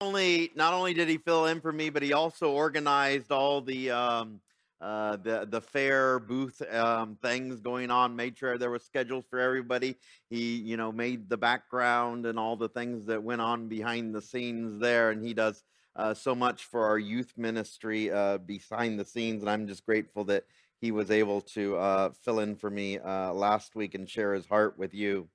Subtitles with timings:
[0.00, 3.90] only not only did he fill in for me, but he also organized all the
[3.90, 4.40] um,
[4.80, 8.14] uh, the the fair booth um, things going on.
[8.14, 9.96] Made sure there was schedules for everybody.
[10.30, 14.22] He you know made the background and all the things that went on behind the
[14.22, 15.64] scenes there, and he does
[15.96, 19.42] uh, so much for our youth ministry uh, behind the scenes.
[19.42, 20.44] And I'm just grateful that
[20.80, 24.46] he was able to uh, fill in for me uh, last week and share his
[24.46, 25.28] heart with you.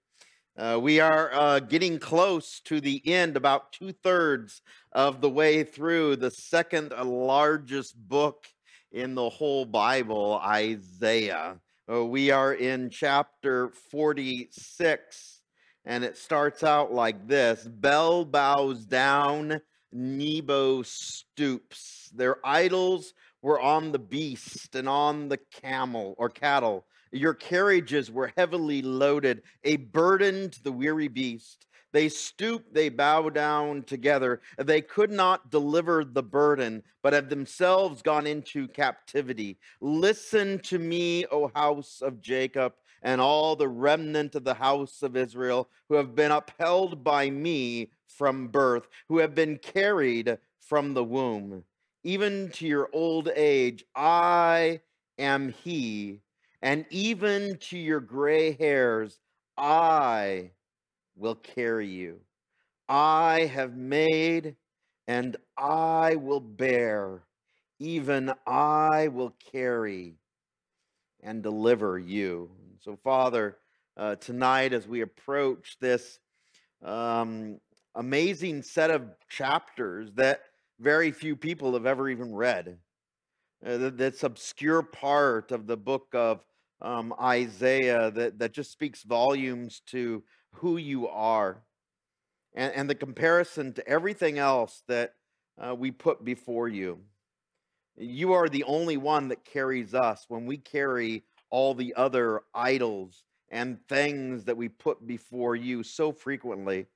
[0.56, 4.62] Uh, we are uh, getting close to the end, about two thirds
[4.92, 8.46] of the way through the second largest book
[8.92, 11.60] in the whole Bible, Isaiah.
[11.92, 15.42] Uh, we are in chapter 46,
[15.86, 19.60] and it starts out like this Bel bows down,
[19.92, 22.12] Nebo stoops.
[22.14, 28.34] Their idols were on the beast and on the camel or cattle your carriages were
[28.36, 31.68] heavily loaded, a burden to the weary beast.
[31.92, 34.42] They stoop, they bow down together.
[34.58, 39.60] They could not deliver the burden, but have themselves gone into captivity.
[39.80, 45.16] Listen to me, O house of Jacob, and all the remnant of the house of
[45.16, 51.04] Israel, who have been upheld by me from birth, who have been carried from the
[51.04, 51.64] womb.
[52.04, 54.82] Even to your old age, I
[55.20, 56.22] am he
[56.64, 59.20] and even to your gray hairs,
[59.58, 60.52] I
[61.18, 62.22] will carry you.
[62.88, 64.56] I have made
[65.06, 67.24] and I will bear.
[67.80, 70.16] Even I will carry
[71.22, 72.50] and deliver you.
[72.80, 73.58] So, Father,
[73.98, 76.20] uh, tonight as we approach this
[76.82, 77.60] um,
[77.96, 80.44] amazing set of chapters that
[80.80, 82.78] very few people have ever even read,
[83.66, 86.40] uh, that's obscure part of the book of
[86.84, 90.24] um, Isaiah that, that just speaks volumes to
[90.56, 91.64] who you are
[92.54, 95.16] and, and the comparison to everything else that
[95.58, 97.00] uh, we put before you.
[97.96, 103.24] You are the only one that carries us when we carry all the other idols
[103.50, 106.88] and things that we put before you so frequently.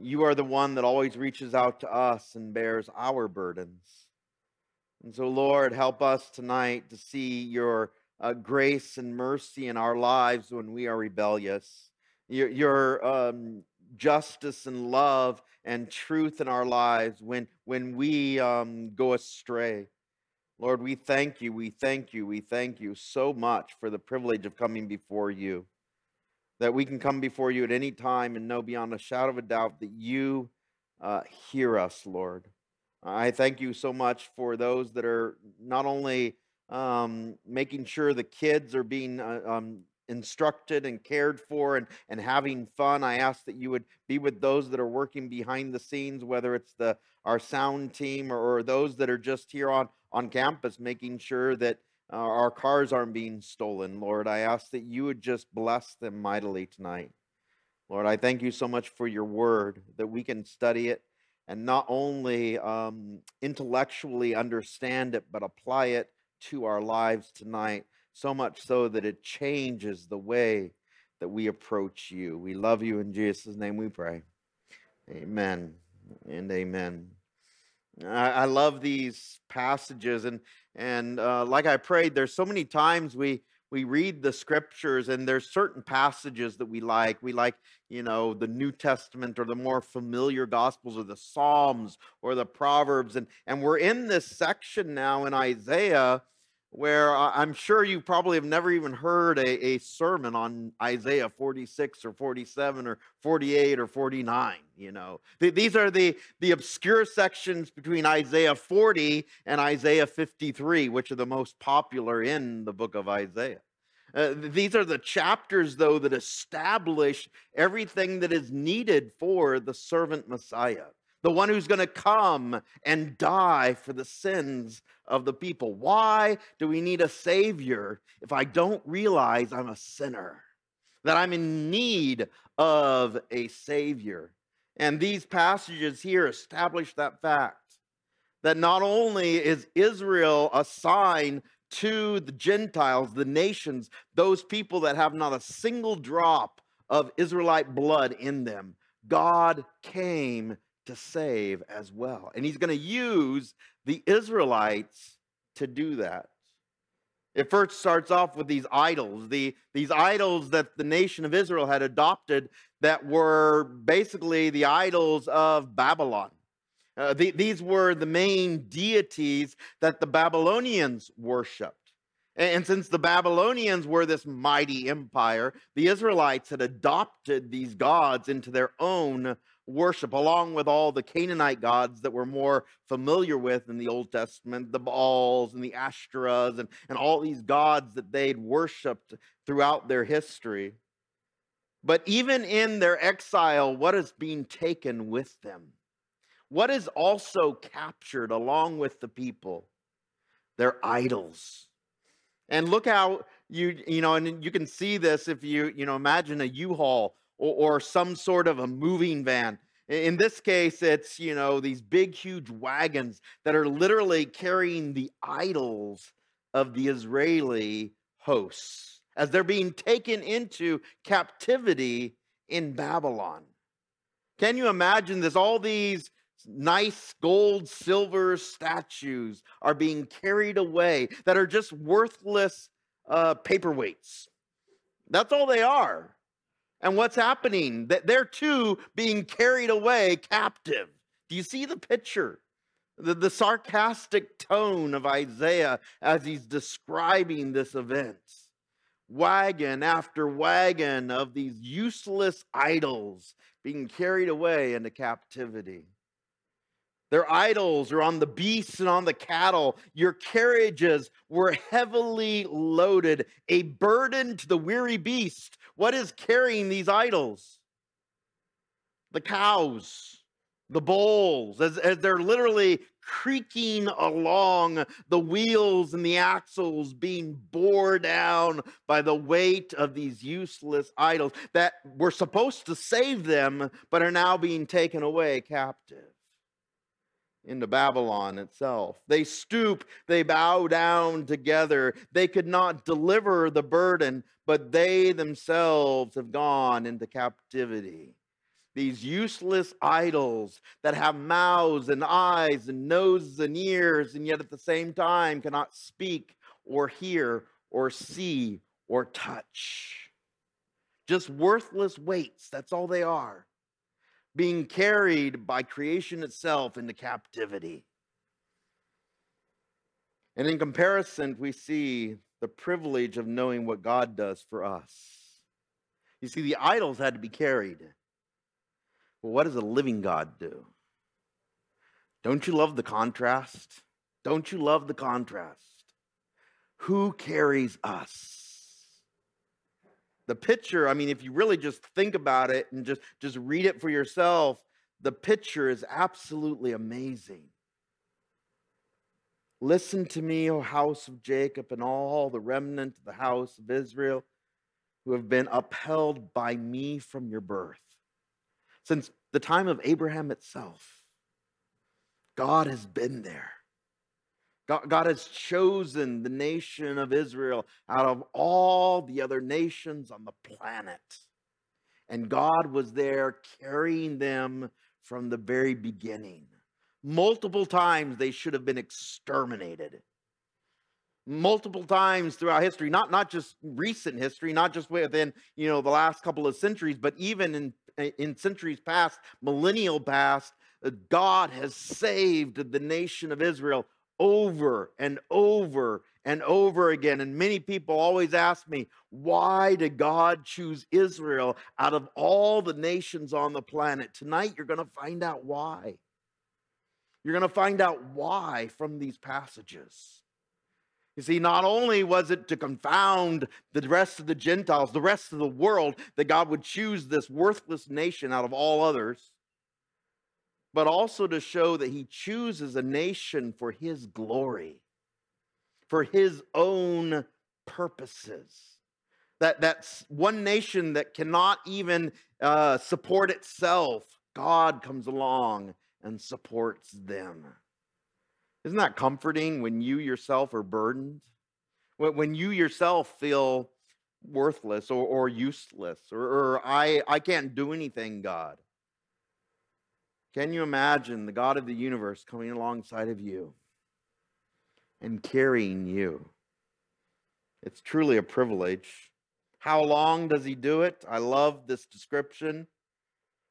[0.00, 4.06] You are the one that always reaches out to us and bears our burdens.
[5.02, 9.96] And so, Lord, help us tonight to see your uh, grace and mercy in our
[9.96, 11.90] lives when we are rebellious.
[12.28, 13.64] Your, your um,
[13.96, 19.88] justice and love and truth in our lives when, when we um, go astray.
[20.58, 24.46] Lord, we thank you, we thank you, we thank you so much for the privilege
[24.46, 25.66] of coming before you.
[26.60, 29.38] That we can come before you at any time and know beyond a shadow of
[29.38, 30.48] a doubt that you
[31.00, 32.48] uh, hear us, Lord.
[33.02, 36.36] I thank you so much for those that are not only
[36.70, 42.20] um, making sure the kids are being uh, um, instructed and cared for and, and
[42.20, 43.04] having fun.
[43.04, 46.54] I ask that you would be with those that are working behind the scenes, whether
[46.54, 50.78] it's the our sound team or, or those that are just here on, on campus,
[50.78, 51.78] making sure that
[52.12, 53.98] uh, our cars aren't being stolen.
[53.98, 57.10] Lord, I ask that you would just bless them mightily tonight.
[57.88, 61.02] Lord, I thank you so much for your word that we can study it
[61.48, 66.10] and not only um, intellectually understand it, but apply it
[66.50, 70.72] to our lives tonight, so much so that it changes the way
[71.20, 72.38] that we approach you.
[72.38, 74.22] We love you in Jesus' name we pray.
[75.10, 75.74] Amen
[76.28, 77.08] and amen.
[78.04, 80.40] I, I love these passages, and
[80.74, 83.42] and uh, like I prayed, there's so many times we
[83.74, 87.56] we read the scriptures and there's certain passages that we like we like
[87.88, 92.46] you know the new testament or the more familiar gospels or the psalms or the
[92.46, 96.22] proverbs and and we're in this section now in isaiah
[96.74, 102.04] where I'm sure you probably have never even heard a, a sermon on Isaiah 46
[102.04, 104.56] or 47 or 48 or 49.
[104.76, 111.12] You know, these are the, the obscure sections between Isaiah 40 and Isaiah 53, which
[111.12, 113.60] are the most popular in the book of Isaiah.
[114.12, 120.28] Uh, these are the chapters, though, that establish everything that is needed for the servant
[120.28, 120.86] Messiah
[121.24, 125.74] the one who's going to come and die for the sins of the people.
[125.74, 130.42] Why do we need a Savior if I don't realize I'm a sinner?
[131.02, 132.28] That I'm in need
[132.58, 134.32] of a Savior.
[134.76, 137.56] And these passages here establish that fact
[138.42, 144.96] that not only is Israel a sign to the Gentiles, the nations, those people that
[144.96, 146.60] have not a single drop
[146.90, 148.74] of Israelite blood in them,
[149.08, 152.32] God came to save as well.
[152.34, 153.54] And he's going to use
[153.84, 155.18] the Israelites
[155.56, 156.26] to do that.
[157.34, 161.66] It first starts off with these idols, the, these idols that the nation of Israel
[161.66, 162.48] had adopted
[162.80, 166.30] that were basically the idols of Babylon.
[166.96, 171.92] Uh, the, these were the main deities that the Babylonians worshiped.
[172.36, 178.28] And, and since the Babylonians were this mighty empire, the Israelites had adopted these gods
[178.28, 179.36] into their own
[179.66, 184.12] worship, along with all the Canaanite gods that we're more familiar with in the Old
[184.12, 189.14] Testament, the Baals and the Ashtoreths, and, and all these gods that they'd worshiped
[189.46, 190.74] throughout their history.
[191.82, 195.72] But even in their exile, what is being taken with them?
[196.48, 199.66] What is also captured along with the people?
[200.56, 201.66] Their idols.
[202.48, 205.96] And look how you, you know, and you can see this if you, you know,
[205.96, 209.58] imagine a U-Haul or, or some sort of a moving van.
[209.88, 215.10] In this case, it's, you know, these big, huge wagons that are literally carrying the
[215.22, 216.12] idols
[216.54, 222.16] of the Israeli hosts as they're being taken into captivity
[222.48, 223.42] in Babylon.
[224.38, 225.36] Can you imagine this?
[225.36, 226.10] All these
[226.46, 232.68] nice gold, silver statues are being carried away that are just worthless
[233.08, 234.28] uh, paperweights.
[235.10, 236.16] That's all they are.
[236.84, 237.86] And what's happening?
[237.86, 240.88] That they're too being carried away captive.
[241.30, 242.40] Do you see the picture?
[242.98, 248.18] The, the sarcastic tone of Isaiah as he's describing this event.
[249.08, 253.34] Wagon after wagon of these useless idols
[253.64, 255.86] being carried away into captivity.
[257.10, 259.76] Their idols are on the beasts and on the cattle.
[259.92, 265.56] Your carriages were heavily loaded, a burden to the weary beast.
[265.76, 267.58] What is carrying these idols?
[269.12, 270.16] The cows,
[270.70, 277.98] the bulls, as, as they're literally creaking along, the wheels and the axles being bore
[277.98, 284.02] down by the weight of these useless idols that were supposed to save them, but
[284.02, 286.13] are now being taken away captive
[287.44, 288.98] into Babylon itself.
[289.08, 291.94] They stoop, they bow down together.
[292.12, 298.14] They could not deliver the burden, but they themselves have gone into captivity.
[298.74, 304.50] These useless idols that have mouths and eyes and noses and ears, and yet at
[304.50, 310.10] the same time cannot speak or hear or see or touch.
[311.06, 313.46] Just worthless weights, that's all they are
[314.36, 317.84] being carried by creation itself into captivity.
[320.36, 324.92] And in comparison, we see the privilege of knowing what God does for us.
[326.20, 327.78] You see, the idols had to be carried.
[329.22, 330.66] Well, what does a living God do?
[332.24, 333.82] Don't you love the contrast?
[334.24, 335.84] Don't you love the contrast?
[336.78, 338.43] Who carries us?
[340.26, 343.66] The picture i mean if you really just think about it and just just read
[343.66, 344.58] it for yourself
[345.04, 347.42] the picture is absolutely amazing.
[349.60, 353.70] Listen to me o house of jacob and all the remnant of the house of
[353.70, 354.24] israel
[355.04, 357.80] who have been upheld by me from your birth.
[358.82, 361.02] Since the time of abraham itself
[362.36, 363.53] god has been there
[364.66, 370.24] God, God has chosen the nation of Israel out of all the other nations on
[370.24, 371.00] the planet.
[372.08, 374.70] And God was there carrying them
[375.02, 376.46] from the very beginning.
[377.02, 380.00] Multiple times they should have been exterminated.
[381.26, 385.90] Multiple times throughout history, not, not just recent history, not just within you know the
[385.90, 390.52] last couple of centuries, but even in, in centuries past, millennial past,
[390.84, 393.86] uh, God has saved the nation of Israel
[394.18, 397.20] over and over and over again.
[397.20, 402.72] And many people always ask me, why did God choose Israel out of all the
[402.72, 404.14] nations on the planet?
[404.14, 405.96] Tonight, you're going to find out why.
[407.22, 410.22] You're going to find out why from these passages.
[411.16, 415.32] You see, not only was it to confound the rest of the Gentiles, the rest
[415.32, 419.30] of the world, that God would choose this worthless nation out of all others,
[420.74, 424.80] but also to show that he chooses a nation for his glory,
[425.86, 427.24] for his own
[427.64, 428.78] purposes.
[429.38, 432.12] That, that's one nation that cannot even
[432.42, 434.02] uh, support itself.
[434.34, 437.46] God comes along and supports them.
[438.64, 441.20] Isn't that comforting when you yourself are burdened?
[441.98, 443.70] When, you yourself feel
[444.26, 448.56] worthless or, or useless or, or I, I can't do anything, God.
[450.34, 453.54] Can you imagine the God of the universe coming alongside of you
[455.00, 456.28] and carrying you
[457.62, 459.10] It's truly a privilege.
[459.58, 461.04] How long does he do it?
[461.08, 462.66] I love this description.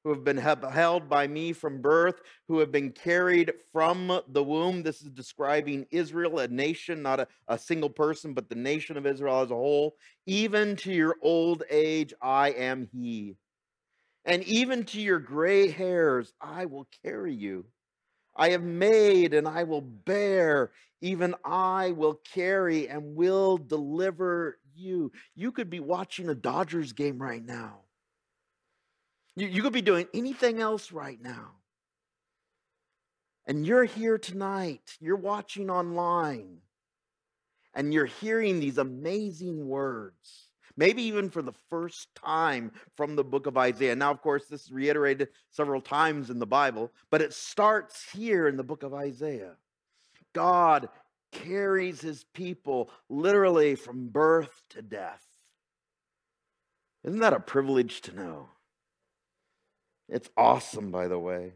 [0.03, 4.83] Who have been held by me from birth, who have been carried from the womb.
[4.83, 9.05] This is describing Israel, a nation, not a, a single person, but the nation of
[9.05, 9.95] Israel as a whole.
[10.25, 13.37] Even to your old age, I am he.
[14.25, 17.65] And even to your gray hairs, I will carry you.
[18.35, 20.71] I have made and I will bear.
[21.01, 25.11] Even I will carry and will deliver you.
[25.35, 27.79] You could be watching a Dodgers game right now.
[29.35, 31.51] You, you could be doing anything else right now.
[33.45, 34.97] And you're here tonight.
[35.01, 36.59] You're watching online.
[37.75, 43.47] And you're hearing these amazing words maybe even for the first time from the book
[43.47, 43.95] of Isaiah.
[43.95, 48.47] Now, of course, this is reiterated several times in the Bible, but it starts here
[48.47, 49.55] in the book of Isaiah.
[50.33, 50.89] God
[51.31, 55.23] carries his people literally from birth to death.
[57.03, 58.49] Isn't that a privilege to know?
[60.07, 61.53] It's awesome, by the way.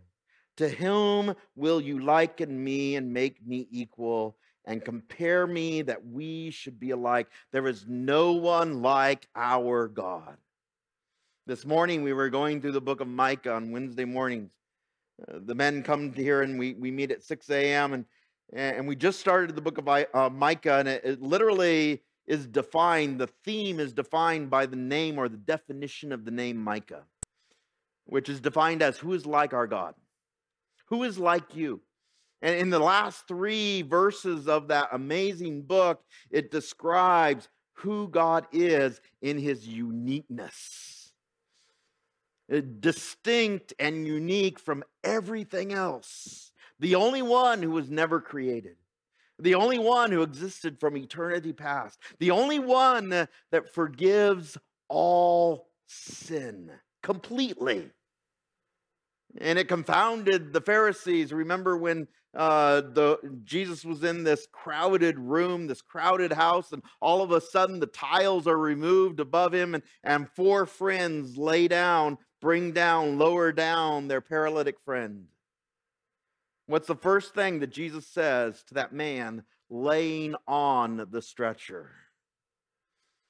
[0.57, 4.37] To whom will you liken me and make me equal?
[4.67, 7.27] And compare me that we should be alike.
[7.51, 10.37] There is no one like our God.
[11.47, 14.51] This morning we were going through the book of Micah on Wednesday mornings.
[15.27, 17.93] Uh, the men come here and we, we meet at 6 a.m.
[17.93, 18.05] and
[18.53, 23.19] and we just started the book of uh, Micah, and it, it literally is defined.
[23.19, 27.03] The theme is defined by the name or the definition of the name Micah,
[28.05, 29.95] which is defined as who is like our God,
[30.85, 31.81] who is like you.
[32.41, 39.01] And in the last three verses of that amazing book, it describes who God is
[39.21, 41.11] in his uniqueness.
[42.79, 46.51] Distinct and unique from everything else.
[46.79, 48.77] The only one who was never created.
[49.39, 51.99] The only one who existed from eternity past.
[52.19, 56.71] The only one that forgives all sin
[57.03, 57.89] completely.
[59.39, 61.33] And it confounded the Pharisees.
[61.33, 67.23] Remember when uh, the Jesus was in this crowded room, this crowded house, and all
[67.23, 72.15] of a sudden the tiles are removed above him, and, and four friends lay down,
[72.39, 75.25] bring down, lower down their paralytic friend.
[76.67, 81.89] What's the first thing that Jesus says to that man laying on the stretcher?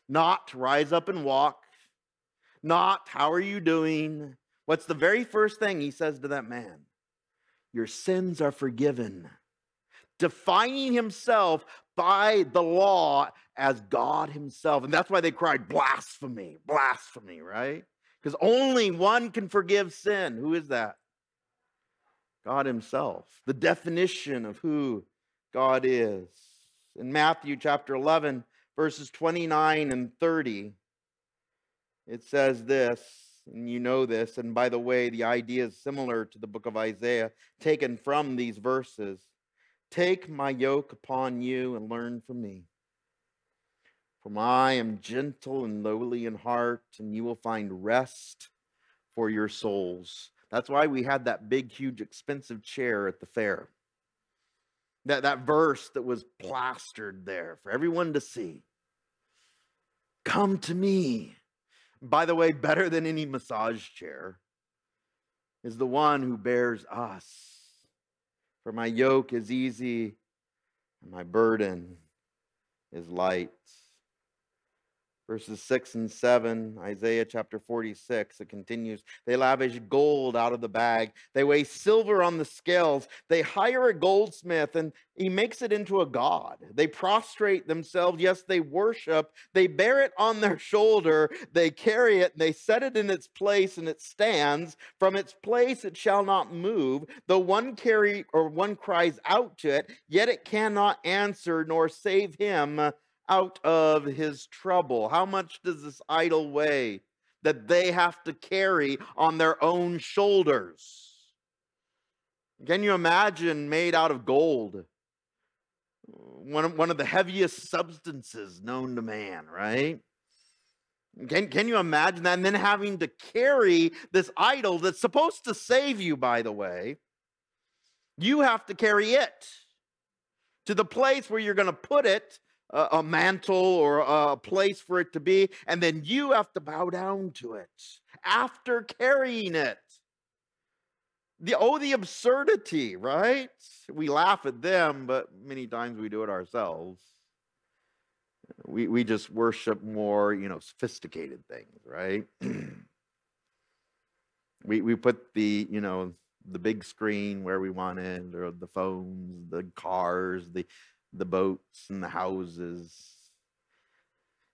[0.09, 1.63] Not rise up and walk,
[2.61, 4.35] not how are you doing?
[4.65, 6.86] What's the very first thing he says to that man?
[7.77, 9.29] Your sins are forgiven.
[10.17, 11.63] Defining himself
[11.95, 14.83] by the law as God himself.
[14.83, 17.83] And that's why they cried, blasphemy, blasphemy, right?
[18.19, 20.37] Because only one can forgive sin.
[20.37, 20.95] Who is that?
[22.47, 23.27] God himself.
[23.45, 25.03] The definition of who
[25.53, 26.29] God is.
[26.95, 28.43] In Matthew chapter 11,
[28.75, 30.73] verses 29 and 30,
[32.07, 34.37] it says this and you know this.
[34.37, 38.35] And by the way, the idea is similar to the book of Isaiah, taken from
[38.35, 39.19] these verses.
[39.91, 42.65] Take my yoke upon you and learn from me.
[44.21, 48.49] For I am gentle and lowly in heart, and you will find rest
[49.15, 50.31] for your souls.
[50.51, 53.69] That's why we had that big, huge, expensive chair at the fair.
[55.05, 58.63] That, that verse that was plastered there for everyone to see.
[60.25, 61.35] Come to me,
[62.01, 64.39] by the way, better than any massage chair
[65.63, 67.25] is the one who bears us.
[68.63, 70.15] For my yoke is easy
[71.01, 71.97] and my burden
[72.91, 73.51] is light
[75.27, 78.39] verses 6 and 7, Isaiah chapter 46.
[78.39, 79.03] It continues.
[79.25, 83.07] They lavish gold out of the bag, they weigh silver on the scales.
[83.29, 86.57] They hire a goldsmith and he makes it into a god.
[86.73, 88.21] They prostrate themselves.
[88.21, 89.31] Yes, they worship.
[89.53, 91.29] They bear it on their shoulder.
[91.51, 92.33] They carry it.
[92.33, 94.77] and They set it in its place and it stands.
[94.99, 97.05] From its place it shall not move.
[97.27, 102.35] Though one carry or one cries out to it, yet it cannot answer nor save
[102.35, 102.79] him
[103.29, 105.09] out of his trouble.
[105.09, 107.01] How much does this idol weigh
[107.43, 111.13] that they have to carry on their own shoulders?
[112.65, 114.83] Can you imagine made out of gold?
[116.07, 119.99] One of, one of the heaviest substances known to man, right?
[121.27, 122.33] Can, can you imagine that?
[122.33, 126.97] And then having to carry this idol that's supposed to save you, by the way,
[128.17, 129.47] you have to carry it
[130.65, 132.39] to the place where you're going to put it
[132.71, 136.59] a, a mantle or a place for it to be, and then you have to
[136.59, 137.69] bow down to it
[138.23, 139.77] after carrying it.
[141.39, 143.49] The oh, the absurdity, right?
[143.91, 146.99] We laugh at them, but many times we do it ourselves.
[148.65, 152.23] We, we just worship more, you know, sophisticated things, right?
[154.63, 156.13] we, we put the, you know,
[156.49, 160.65] the big screen where we want it, or the phones, the cars, the
[161.13, 162.93] the boats and the houses.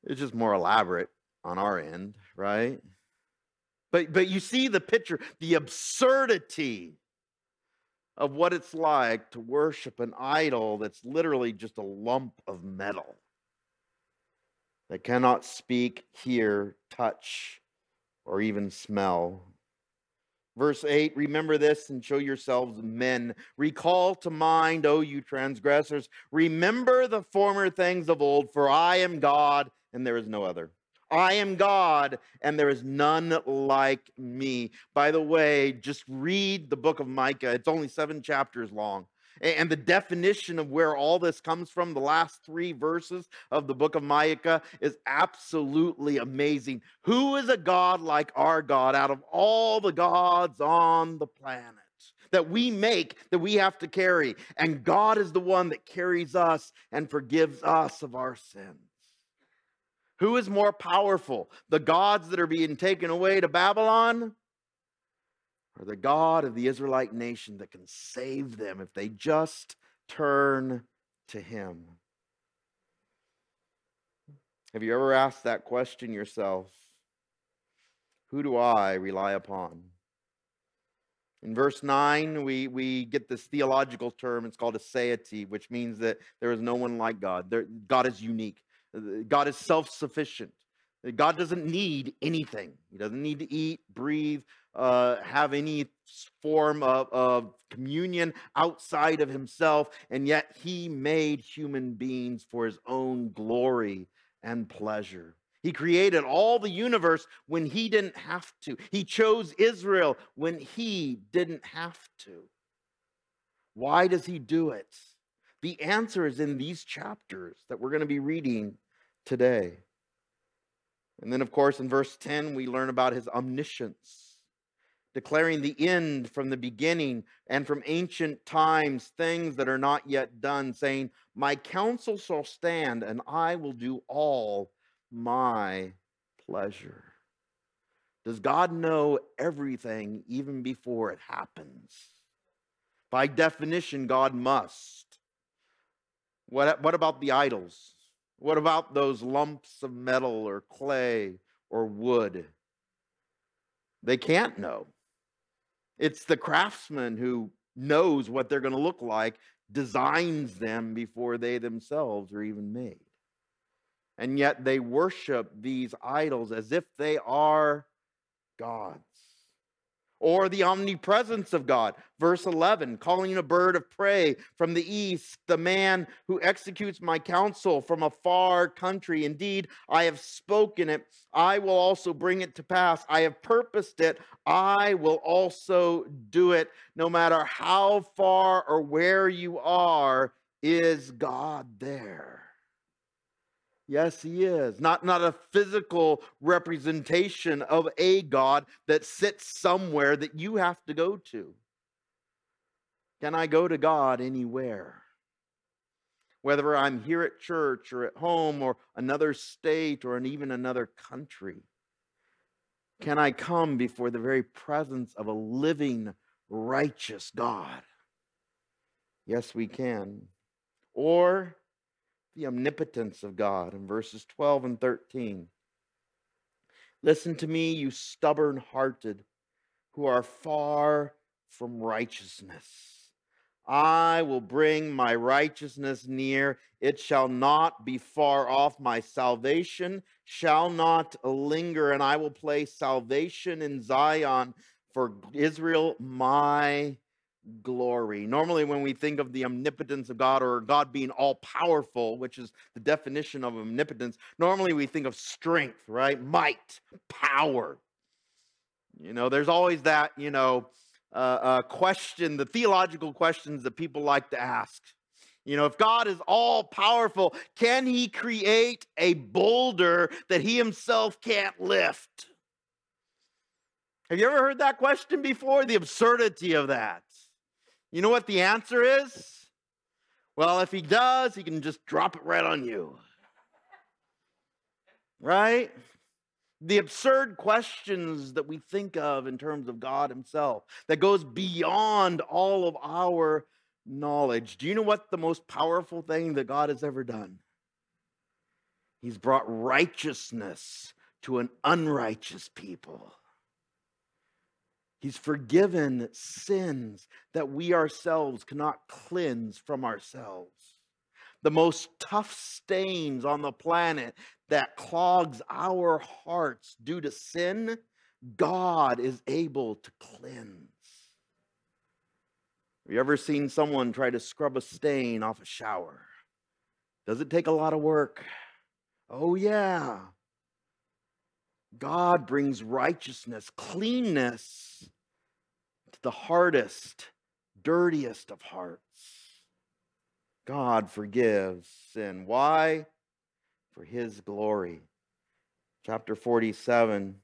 [0.04, 1.10] It's just more elaborate
[1.44, 2.80] on our end, right?
[3.92, 6.98] But but you see the picture, the absurdity
[8.18, 13.16] of what it's like to worship an idol that's literally just a lump of metal
[14.90, 17.62] that cannot speak, hear, touch,
[18.26, 19.53] or even smell.
[20.58, 23.36] Verse 8 Remember this and show yourselves men.
[23.58, 26.10] Recall to mind, O you transgressors.
[26.32, 30.72] Remember the former things of old, for I am God and there is no other.
[31.12, 34.72] I am God and there is none like me.
[34.96, 37.52] By the way, just read the book of Micah.
[37.52, 39.06] It's only seven chapters long.
[39.44, 43.76] And the definition of where all this comes from, the last three verses of the
[43.76, 46.82] book of Micah, is absolutely amazing.
[47.02, 51.66] Who is a God like our God out of all the gods on the planet?
[52.32, 54.36] That we make, that we have to carry.
[54.56, 58.80] And God is the one that carries us and forgives us of our sins.
[60.20, 61.52] Who is more powerful?
[61.68, 64.32] The gods that are being taken away to Babylon
[65.80, 69.76] or the God of the Israelite nation that can save them if they just
[70.08, 70.84] turn
[71.30, 71.86] to Him?
[74.74, 76.72] Have you ever asked that question yourself?
[78.32, 79.84] Who do I rely upon?
[81.44, 84.46] In verse 9, we, we get this theological term.
[84.46, 87.50] It's called aseity, which means that there is no one like God.
[87.50, 88.62] There, God is unique.
[88.96, 90.54] Uh, God is self sufficient.
[91.12, 92.74] God doesn't need anything.
[92.90, 94.42] He doesn't need to eat, breathe,
[94.74, 95.88] uh, have any
[96.42, 99.90] form of, of communion outside of himself.
[100.10, 104.08] And yet he made human beings for his own glory
[104.44, 105.36] and pleasure.
[105.62, 108.78] He created all the universe when he didn't have to.
[108.92, 112.44] He chose Israel when he didn't have to.
[113.74, 114.94] Why does he do it?
[115.62, 118.78] The answer is in these chapters that we're going to be reading
[119.26, 119.78] today.
[121.24, 124.36] And then, of course, in verse 10, we learn about his omniscience,
[125.14, 130.42] declaring the end from the beginning and from ancient times, things that are not yet
[130.42, 134.72] done, saying, My counsel shall stand, and I will do all
[135.14, 135.94] my
[136.46, 137.06] pleasure.
[138.26, 141.94] Does God know everything even before it happens?
[143.10, 145.06] By definition, God must.
[146.48, 147.93] What, what about the idols?
[148.40, 152.46] What about those lumps of metal or clay or wood?
[154.04, 154.88] They can't know.
[155.98, 159.36] It's the craftsman who knows what they're going to look like,
[159.72, 163.00] designs them before they themselves are even made.
[164.18, 167.86] And yet they worship these idols as if they are
[168.60, 169.00] gods
[170.24, 171.96] or the omnipresence of God.
[172.18, 177.20] Verse 11, calling a bird of prey from the east, the man who executes my
[177.20, 179.26] counsel from a far country.
[179.26, 181.06] Indeed, I have spoken it.
[181.34, 183.04] I will also bring it to pass.
[183.10, 184.18] I have purposed it.
[184.46, 186.70] I will also do it.
[186.96, 192.43] No matter how far or where you are, is God there?
[193.94, 194.82] Yes, he is.
[194.82, 200.96] Not, not a physical representation of a God that sits somewhere that you have to
[200.96, 201.54] go to.
[203.22, 205.04] Can I go to God anywhere?
[206.42, 211.62] Whether I'm here at church or at home or another state or even another country,
[213.00, 216.16] can I come before the very presence of a living,
[216.50, 217.84] righteous God?
[219.28, 220.24] Yes, we can.
[220.96, 221.58] Or
[222.36, 225.48] the omnipotence of God in verses 12 and 13.
[227.02, 229.24] Listen to me, you stubborn hearted
[229.92, 231.14] who are far
[231.50, 232.66] from righteousness.
[233.66, 236.60] I will bring my righteousness near.
[236.82, 238.80] It shall not be far off.
[238.80, 244.54] My salvation shall not linger, and I will place salvation in Zion
[244.94, 246.98] for Israel, my
[247.62, 248.26] glory.
[248.26, 252.38] Normally, when we think of the omnipotence of God or God being all powerful, which
[252.38, 256.22] is the definition of omnipotence, normally we think of strength, right?
[256.22, 256.80] Might,
[257.10, 257.78] power.
[259.00, 260.68] You know, there's always that, you know,
[261.14, 264.82] uh, uh, question, the theological questions that people like to ask.
[265.46, 271.20] You know, if God is all powerful, can he create a boulder that he himself
[271.20, 272.28] can't lift?
[274.10, 275.66] Have you ever heard that question before?
[275.66, 277.03] The absurdity of that.
[277.94, 279.46] You know what the answer is?
[280.36, 282.98] Well, if he does, he can just drop it right on you.
[285.22, 285.70] right?
[286.60, 292.22] The absurd questions that we think of in terms of God Himself that goes beyond
[292.22, 293.46] all of our
[293.86, 294.58] knowledge.
[294.58, 297.38] Do you know what the most powerful thing that God has ever done?
[299.04, 303.14] He's brought righteousness to an unrighteous people.
[305.04, 310.78] He's forgiven sins that we ourselves cannot cleanse from ourselves.
[311.42, 314.16] The most tough stains on the planet
[314.48, 317.80] that clogs our hearts due to sin,
[318.38, 320.70] God is able to cleanse.
[322.86, 326.06] Have you ever seen someone try to scrub a stain off a shower?
[327.06, 328.24] Does it take a lot of work?
[329.10, 330.00] Oh, yeah.
[331.78, 334.73] God brings righteousness, cleanness
[336.04, 337.08] the hardest,
[337.64, 338.82] dirtiest of hearts.
[340.46, 342.26] God forgives sin.
[342.26, 342.86] Why?
[343.74, 344.84] For his glory.
[345.86, 347.16] Chapter 47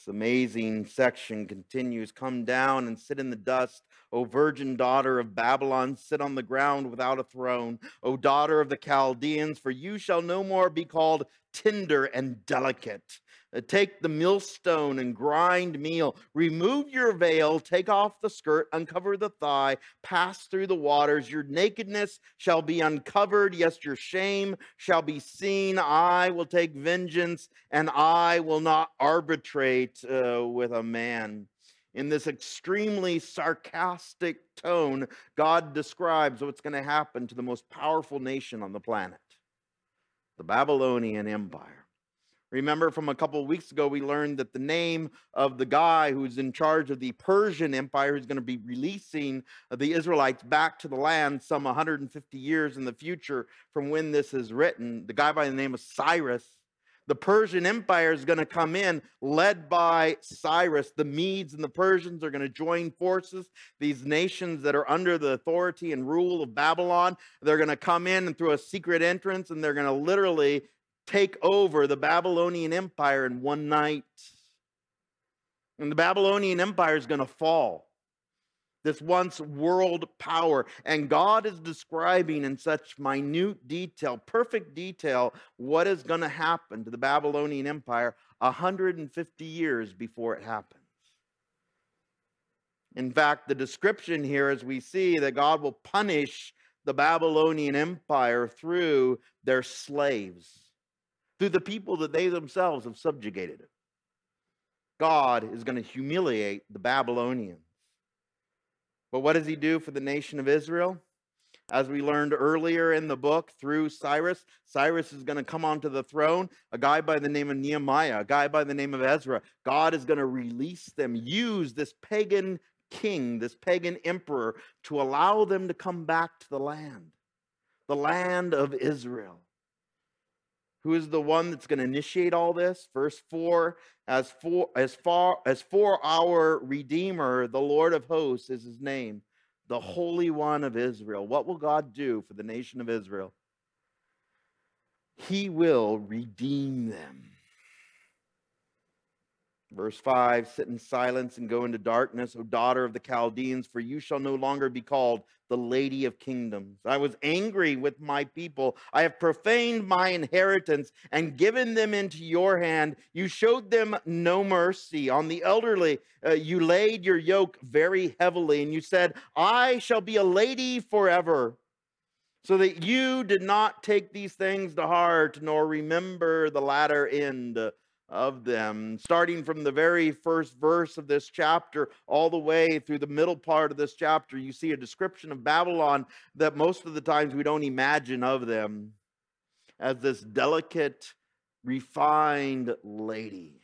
[0.00, 5.34] this amazing section continues Come down and sit in the dust, O virgin daughter of
[5.34, 9.98] Babylon, sit on the ground without a throne, O daughter of the Chaldeans, for you
[9.98, 13.20] shall no more be called tender and delicate.
[13.54, 16.16] Uh, take the millstone and grind meal.
[16.34, 21.30] Remove your veil, take off the skirt, uncover the thigh, pass through the waters.
[21.30, 23.54] Your nakedness shall be uncovered.
[23.54, 25.78] Yes, your shame shall be seen.
[25.78, 31.46] I will take vengeance, and I will not arbitrate uh, with a man.
[31.94, 38.20] In this extremely sarcastic tone, God describes what's going to happen to the most powerful
[38.20, 39.18] nation on the planet
[40.38, 41.86] the Babylonian Empire.
[42.50, 46.12] Remember from a couple of weeks ago, we learned that the name of the guy
[46.12, 50.78] who's in charge of the Persian Empire, who's going to be releasing the Israelites back
[50.80, 55.12] to the land some 150 years in the future from when this is written, the
[55.12, 56.44] guy by the name of Cyrus.
[57.10, 60.92] The Persian Empire is going to come in led by Cyrus.
[60.92, 63.50] The Medes and the Persians are going to join forces.
[63.80, 68.06] These nations that are under the authority and rule of Babylon, they're going to come
[68.06, 70.62] in and through a secret entrance and they're going to literally
[71.04, 74.04] take over the Babylonian Empire in one night.
[75.80, 77.89] And the Babylonian Empire is going to fall.
[78.82, 80.66] This once world power.
[80.84, 86.84] And God is describing in such minute detail, perfect detail, what is going to happen
[86.84, 90.80] to the Babylonian Empire 150 years before it happens.
[92.96, 98.48] In fact, the description here, as we see that God will punish the Babylonian Empire
[98.48, 100.70] through their slaves
[101.40, 103.62] through the people that they themselves have subjugated.
[105.00, 107.64] God is going to humiliate the Babylonians.
[109.12, 110.98] But what does he do for the nation of Israel?
[111.72, 115.88] As we learned earlier in the book through Cyrus, Cyrus is going to come onto
[115.88, 116.48] the throne.
[116.72, 119.40] A guy by the name of Nehemiah, a guy by the name of Ezra.
[119.64, 122.58] God is going to release them, use this pagan
[122.90, 127.12] king, this pagan emperor, to allow them to come back to the land,
[127.86, 129.40] the land of Israel.
[130.84, 132.88] Who is the one that's going to initiate all this?
[132.94, 133.76] Verse 4
[134.08, 139.22] as for as far as for our redeemer the lord of hosts is his name
[139.68, 141.26] the holy one of israel.
[141.26, 143.32] What will god do for the nation of israel?
[145.16, 147.30] He will redeem them
[149.72, 153.80] Verse 5 Sit in silence and go into darkness, O daughter of the Chaldeans, for
[153.80, 156.78] you shall no longer be called the Lady of Kingdoms.
[156.84, 158.76] I was angry with my people.
[158.92, 162.96] I have profaned my inheritance and given them into your hand.
[163.12, 165.08] You showed them no mercy.
[165.08, 170.00] On the elderly, uh, you laid your yoke very heavily, and you said, I shall
[170.00, 171.56] be a lady forever.
[172.44, 177.58] So that you did not take these things to heart, nor remember the latter end
[178.10, 178.98] of them.
[178.98, 183.36] Starting from the very first verse of this chapter, all the way through the middle
[183.36, 187.34] part of this chapter, you see a description of Babylon that most of the times
[187.34, 188.92] we don't imagine of them
[189.78, 191.14] as this delicate,
[191.64, 193.60] refined lady.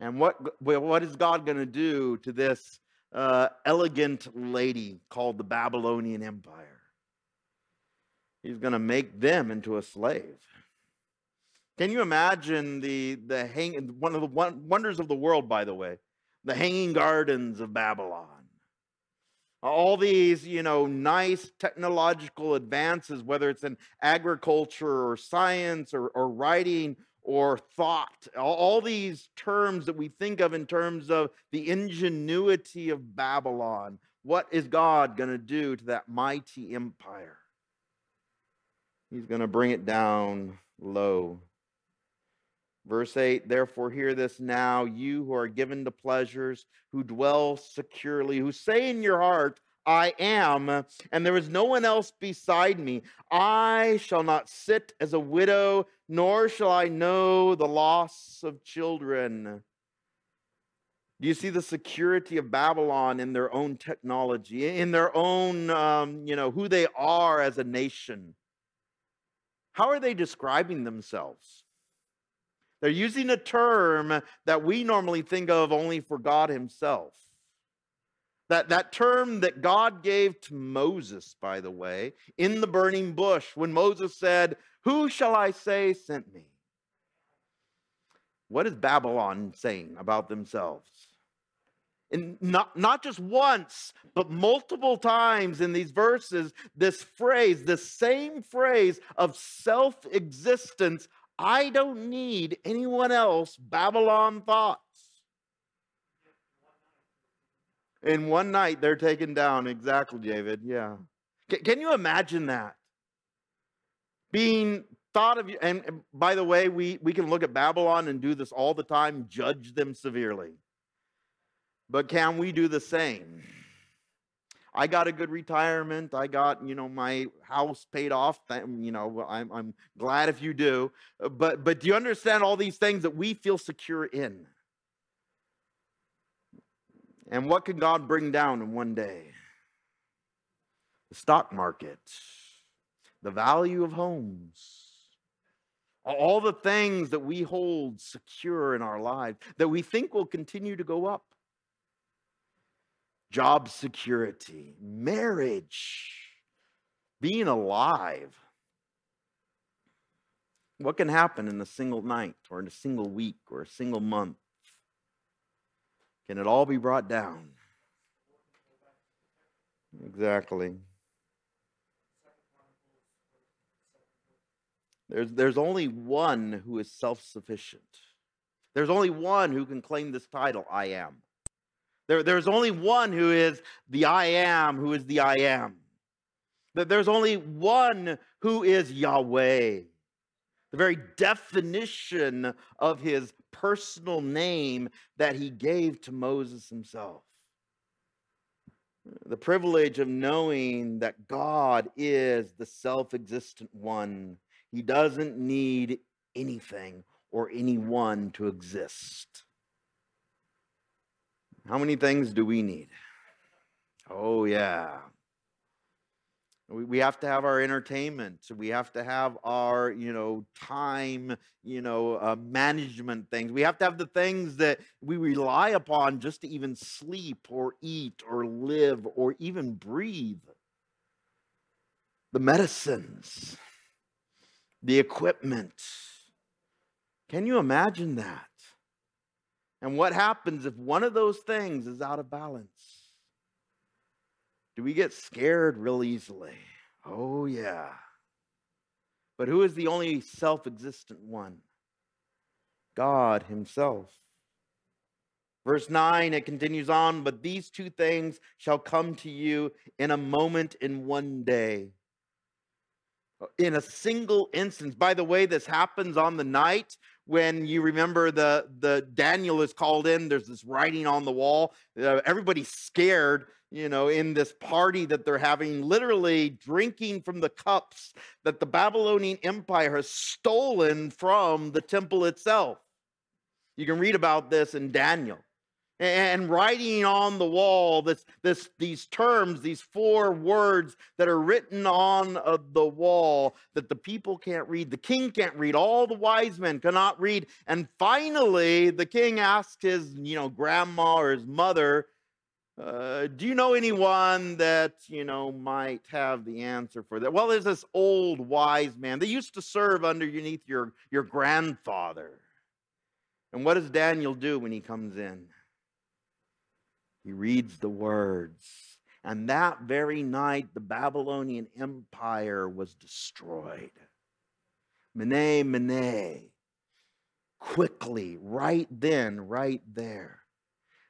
[0.00, 2.78] And what, what is God going to do to this
[3.12, 6.78] uh, elegant lady called the Babylonian Empire?
[8.42, 10.38] He's going to make them into a slave.
[11.78, 15.74] Can you imagine the the hang one of the wonders of the world, by the
[15.74, 15.98] way,
[16.44, 18.26] the hanging gardens of Babylon?
[19.62, 26.28] All these, you know, nice technological advances, whether it's in agriculture or science or, or
[26.28, 32.90] writing or thought, all these terms that we think of in terms of the ingenuity
[32.90, 33.98] of Babylon.
[34.22, 37.36] What is God going to do to that mighty empire?
[39.10, 41.40] He's going to bring it down low
[42.88, 48.38] Verse 8, therefore, hear this now, you who are given to pleasures, who dwell securely,
[48.38, 53.02] who say in your heart, I am, and there is no one else beside me.
[53.30, 59.62] I shall not sit as a widow, nor shall I know the loss of children.
[61.20, 66.26] Do you see the security of Babylon in their own technology, in their own, um,
[66.26, 68.34] you know, who they are as a nation?
[69.72, 71.64] How are they describing themselves?
[72.80, 77.14] They're using a term that we normally think of only for God Himself.
[78.48, 83.46] That, that term that God gave to Moses, by the way, in the burning bush,
[83.54, 86.46] when Moses said, Who shall I say sent me?
[88.48, 90.88] What is Babylon saying about themselves?
[92.10, 98.42] And not, not just once, but multiple times in these verses, this phrase, the same
[98.42, 101.06] phrase of self existence
[101.38, 104.82] I don't need anyone else, Babylon thoughts.
[108.02, 109.66] In one night, they're taken down.
[109.66, 110.60] Exactly, David.
[110.64, 110.96] Yeah.
[111.50, 112.74] C- can you imagine that?
[114.32, 115.50] Being thought of.
[115.62, 118.82] And by the way, we, we can look at Babylon and do this all the
[118.82, 120.52] time, judge them severely.
[121.90, 123.42] But can we do the same?
[124.78, 126.14] I got a good retirement.
[126.14, 128.38] I got, you know, my house paid off.
[128.48, 130.92] You know, I'm, I'm glad if you do.
[131.20, 134.46] Uh, but, but do you understand all these things that we feel secure in?
[137.28, 139.32] And what can God bring down in one day?
[141.08, 141.98] The stock market,
[143.24, 144.90] the value of homes,
[146.04, 150.76] all the things that we hold secure in our lives that we think will continue
[150.76, 151.27] to go up
[153.30, 156.12] job security, marriage,
[157.20, 158.34] being alive.
[160.78, 164.00] What can happen in a single night or in a single week or a single
[164.00, 164.36] month?
[166.28, 167.48] Can it all be brought down?
[170.04, 170.76] Exactly.
[175.08, 177.82] There's, there's only one who is self sufficient.
[178.74, 181.22] There's only one who can claim this title I am.
[182.08, 185.76] There, there's only one who is the I am, who is the I am.
[186.74, 189.80] There's only one who is Yahweh.
[190.70, 197.22] The very definition of his personal name that he gave to Moses himself.
[199.26, 204.36] The privilege of knowing that God is the self existent one.
[204.70, 206.00] He doesn't need
[206.36, 209.44] anything or anyone to exist.
[211.68, 212.88] How many things do we need?
[214.10, 215.00] Oh, yeah.
[216.70, 218.40] We, have to have our entertainment.
[218.54, 223.52] We have to have our, you know, time, you know, uh, management things.
[223.52, 227.74] We have to have the things that we rely upon just to even sleep or
[227.80, 230.42] eat or live or even breathe.
[232.32, 233.56] The medicines,
[234.82, 235.72] the equipment.
[237.30, 238.47] Can you imagine that?
[239.80, 242.70] And what happens if one of those things is out of balance?
[244.76, 246.54] Do we get scared real easily?
[247.04, 247.88] Oh, yeah.
[249.36, 251.58] But who is the only self existent one?
[252.96, 254.08] God Himself.
[255.64, 260.16] Verse 9, it continues on, but these two things shall come to you in a
[260.16, 261.90] moment in one day.
[263.58, 264.94] In a single instance.
[264.94, 266.96] By the way, this happens on the night
[267.28, 270.28] when you remember the the Daniel is called in.
[270.28, 271.74] There's this writing on the wall.
[272.00, 277.50] Uh, everybody's scared, you know, in this party that they're having, literally drinking from the
[277.50, 278.14] cups
[278.44, 282.78] that the Babylonian Empire has stolen from the temple itself.
[283.76, 285.38] You can read about this in Daniel
[286.00, 291.86] and writing on the wall this, this, these terms, these four words that are written
[291.86, 294.90] on uh, the wall that the people can't read.
[294.90, 295.74] The king can't read.
[295.74, 297.46] All the wise men cannot read.
[297.66, 302.06] And finally, the king asked his, you know, grandma or his mother,
[302.80, 307.32] uh, do you know anyone that you know might have the answer for that?
[307.32, 309.18] Well, there's this old wise man.
[309.18, 312.38] They used to serve underneath your your grandfather.
[313.52, 315.46] And what does Daniel do when he comes in?
[317.28, 318.64] He reads the words.
[319.22, 323.90] And that very night, the Babylonian Empire was destroyed.
[325.14, 326.44] Mene, Mene.
[327.60, 330.38] Quickly, right then, right there.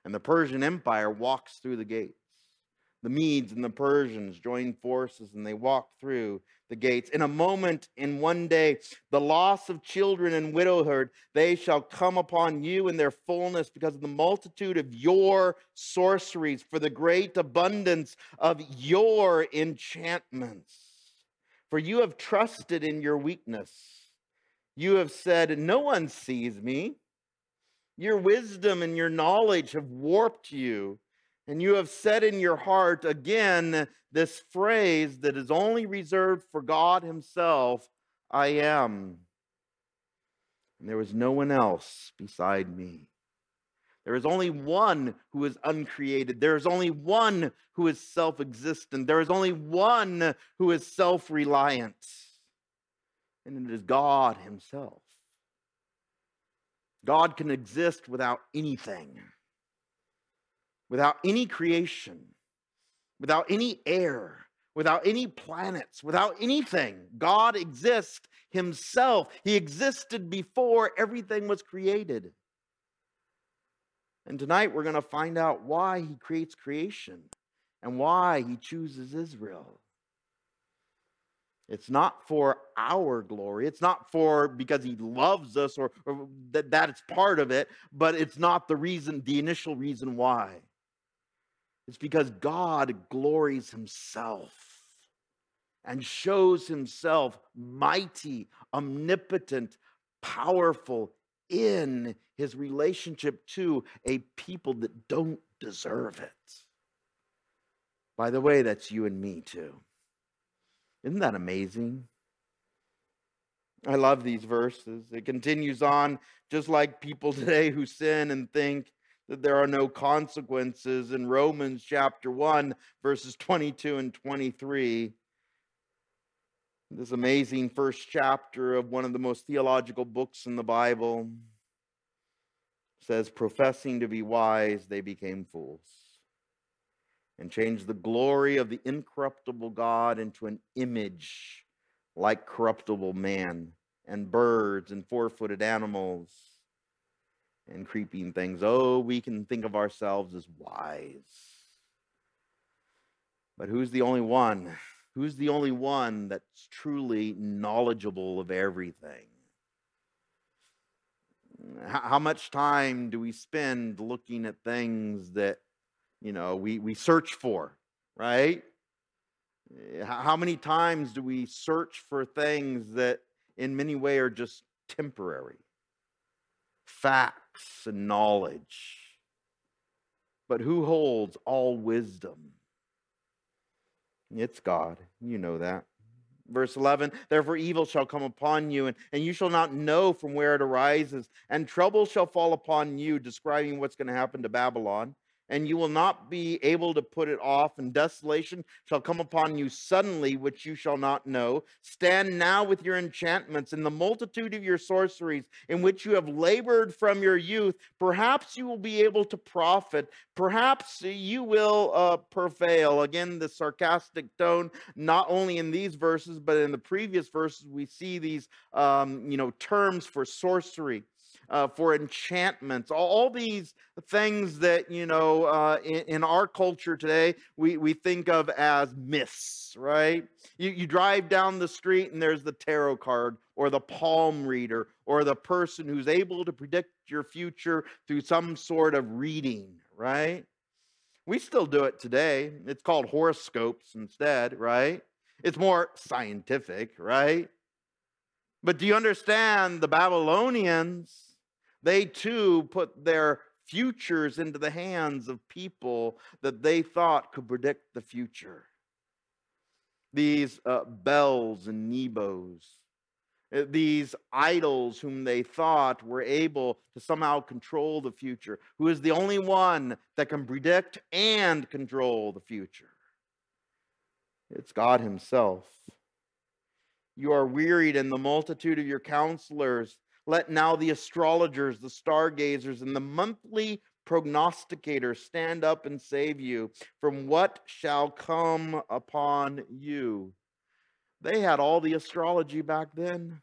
[0.04, 2.14] And the Persian Empire walks through the gates.
[3.04, 7.11] the Medes and the Persians joined forces and they walk through the gates.
[7.11, 8.78] In a moment, in one day,
[9.11, 13.94] the loss of children and widowhood, they shall come upon you in their fullness because
[13.94, 20.74] of the multitude of your sorceries, for the great abundance of your enchantments.
[21.70, 24.11] For you have trusted in your weakness.
[24.76, 26.96] You have said, No one sees me.
[27.96, 31.00] Your wisdom and your knowledge have warped you.
[31.48, 36.62] And you have said in your heart again this phrase that is only reserved for
[36.62, 37.88] God Himself
[38.30, 39.18] I am.
[40.80, 43.08] And there was no one else beside me.
[44.04, 46.40] There is only one who is uncreated.
[46.40, 49.06] There is only one who is self existent.
[49.06, 51.96] There is only one who is self reliant.
[53.44, 55.02] And it is God Himself.
[57.04, 59.20] God can exist without anything
[60.88, 62.18] without any creation,
[63.20, 66.96] without any air, without any planets, without anything.
[67.16, 69.28] God exists himself.
[69.44, 72.33] He existed before everything was created.
[74.26, 77.22] And tonight we're going to find out why he creates creation
[77.83, 79.81] and why he chooses Israel.
[81.68, 83.66] It's not for our glory.
[83.66, 88.14] It's not for because he loves us or, or that that's part of it, but
[88.14, 90.57] it's not the reason, the initial reason why.
[91.88, 94.53] It's because God glories himself
[95.87, 99.79] and shows himself mighty, omnipotent,
[100.20, 101.12] powerful
[101.48, 106.53] in his relationship to a people that don't deserve it.
[108.18, 109.81] By the way, that's you and me too.
[111.05, 112.05] Isn't that amazing?
[113.87, 115.05] I love these verses.
[115.11, 116.18] It continues on,
[116.51, 118.92] just like people today who sin and think
[119.28, 125.12] that there are no consequences in Romans chapter 1, verses 22 and 23.
[126.90, 131.28] This amazing first chapter of one of the most theological books in the Bible
[133.02, 135.80] says, professing to be wise, they became fools
[137.38, 141.64] and changed the glory of the incorruptible God into an image
[142.16, 143.68] like corruptible man
[144.06, 146.30] and birds and four footed animals
[147.72, 148.62] and creeping things.
[148.62, 151.22] Oh, we can think of ourselves as wise.
[153.57, 154.76] But who's the only one?
[155.14, 159.26] Who's the only one that's truly knowledgeable of everything?
[161.87, 165.59] How much time do we spend looking at things that,
[166.22, 167.76] you know, we, we search for,
[168.16, 168.62] right?
[169.76, 173.20] Eh, how many times do we search for things that
[173.57, 175.59] in many ways are just temporary?
[176.87, 177.47] Fact facts
[177.86, 178.98] and knowledge.
[180.48, 182.52] But who holds all wisdom?
[184.34, 184.98] It's God.
[185.20, 185.84] You know that.
[186.50, 190.32] Verse 11, therefore evil shall come upon you, and, and you shall not know from
[190.32, 194.48] where it arises, and trouble shall fall upon you, describing what's going to happen to
[194.48, 195.14] Babylon
[195.48, 199.58] and you will not be able to put it off, and desolation shall come upon
[199.58, 201.64] you suddenly, which you shall not know.
[201.82, 206.28] Stand now with your enchantments and the multitude of your sorceries, in which you have
[206.28, 207.76] labored from your youth.
[207.98, 210.08] Perhaps you will be able to profit.
[210.34, 213.02] Perhaps you will uh, prevail.
[213.02, 217.87] Again, the sarcastic tone, not only in these verses, but in the previous verses, we
[217.87, 221.04] see these, um, you know, terms for sorcery
[221.50, 223.74] uh, for enchantments, all these
[224.08, 228.94] things that, you know, uh, in, in, our culture today, we, we think of as
[228.96, 230.24] myths, right?
[230.58, 234.88] You, you drive down the street and there's the tarot card or the palm reader
[235.06, 240.44] or the person who's able to predict your future through some sort of reading, right?
[241.26, 242.52] We still do it today.
[242.66, 245.02] It's called horoscopes instead, right?
[245.42, 247.48] It's more scientific, right?
[248.62, 251.27] But do you understand the Babylonians?
[251.82, 257.94] They too put their futures into the hands of people that they thought could predict
[257.94, 258.64] the future.
[260.12, 262.64] These uh, Bels and Nebos,
[263.54, 269.03] uh, these idols whom they thought were able to somehow control the future, who is
[269.03, 272.88] the only one that can predict and control the future.
[274.50, 275.66] It's God Himself.
[277.16, 279.98] You are wearied in the multitude of your counselors
[280.29, 286.70] let now the astrologers, the stargazers, and the monthly prognosticators stand up and save you
[287.01, 290.35] from what shall come upon you.
[291.22, 293.41] They had all the astrology back then.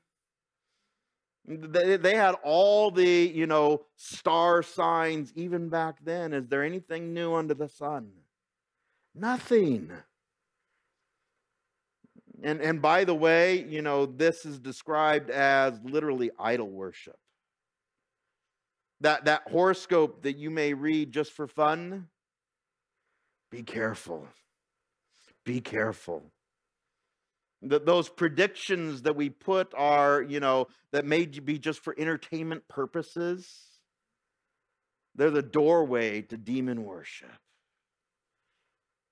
[1.47, 6.33] They, they had all the, you know, star signs even back then.
[6.33, 8.11] Is there anything new under the sun?
[9.15, 9.91] Nothing.
[12.43, 17.17] And, and by the way, you know, this is described as literally idol worship.
[19.01, 22.07] That, that horoscope that you may read just for fun,
[23.51, 24.27] be careful.
[25.45, 26.23] Be careful.
[27.61, 32.67] That those predictions that we put are, you know, that may be just for entertainment
[32.67, 33.47] purposes,
[35.15, 37.29] they're the doorway to demon worship.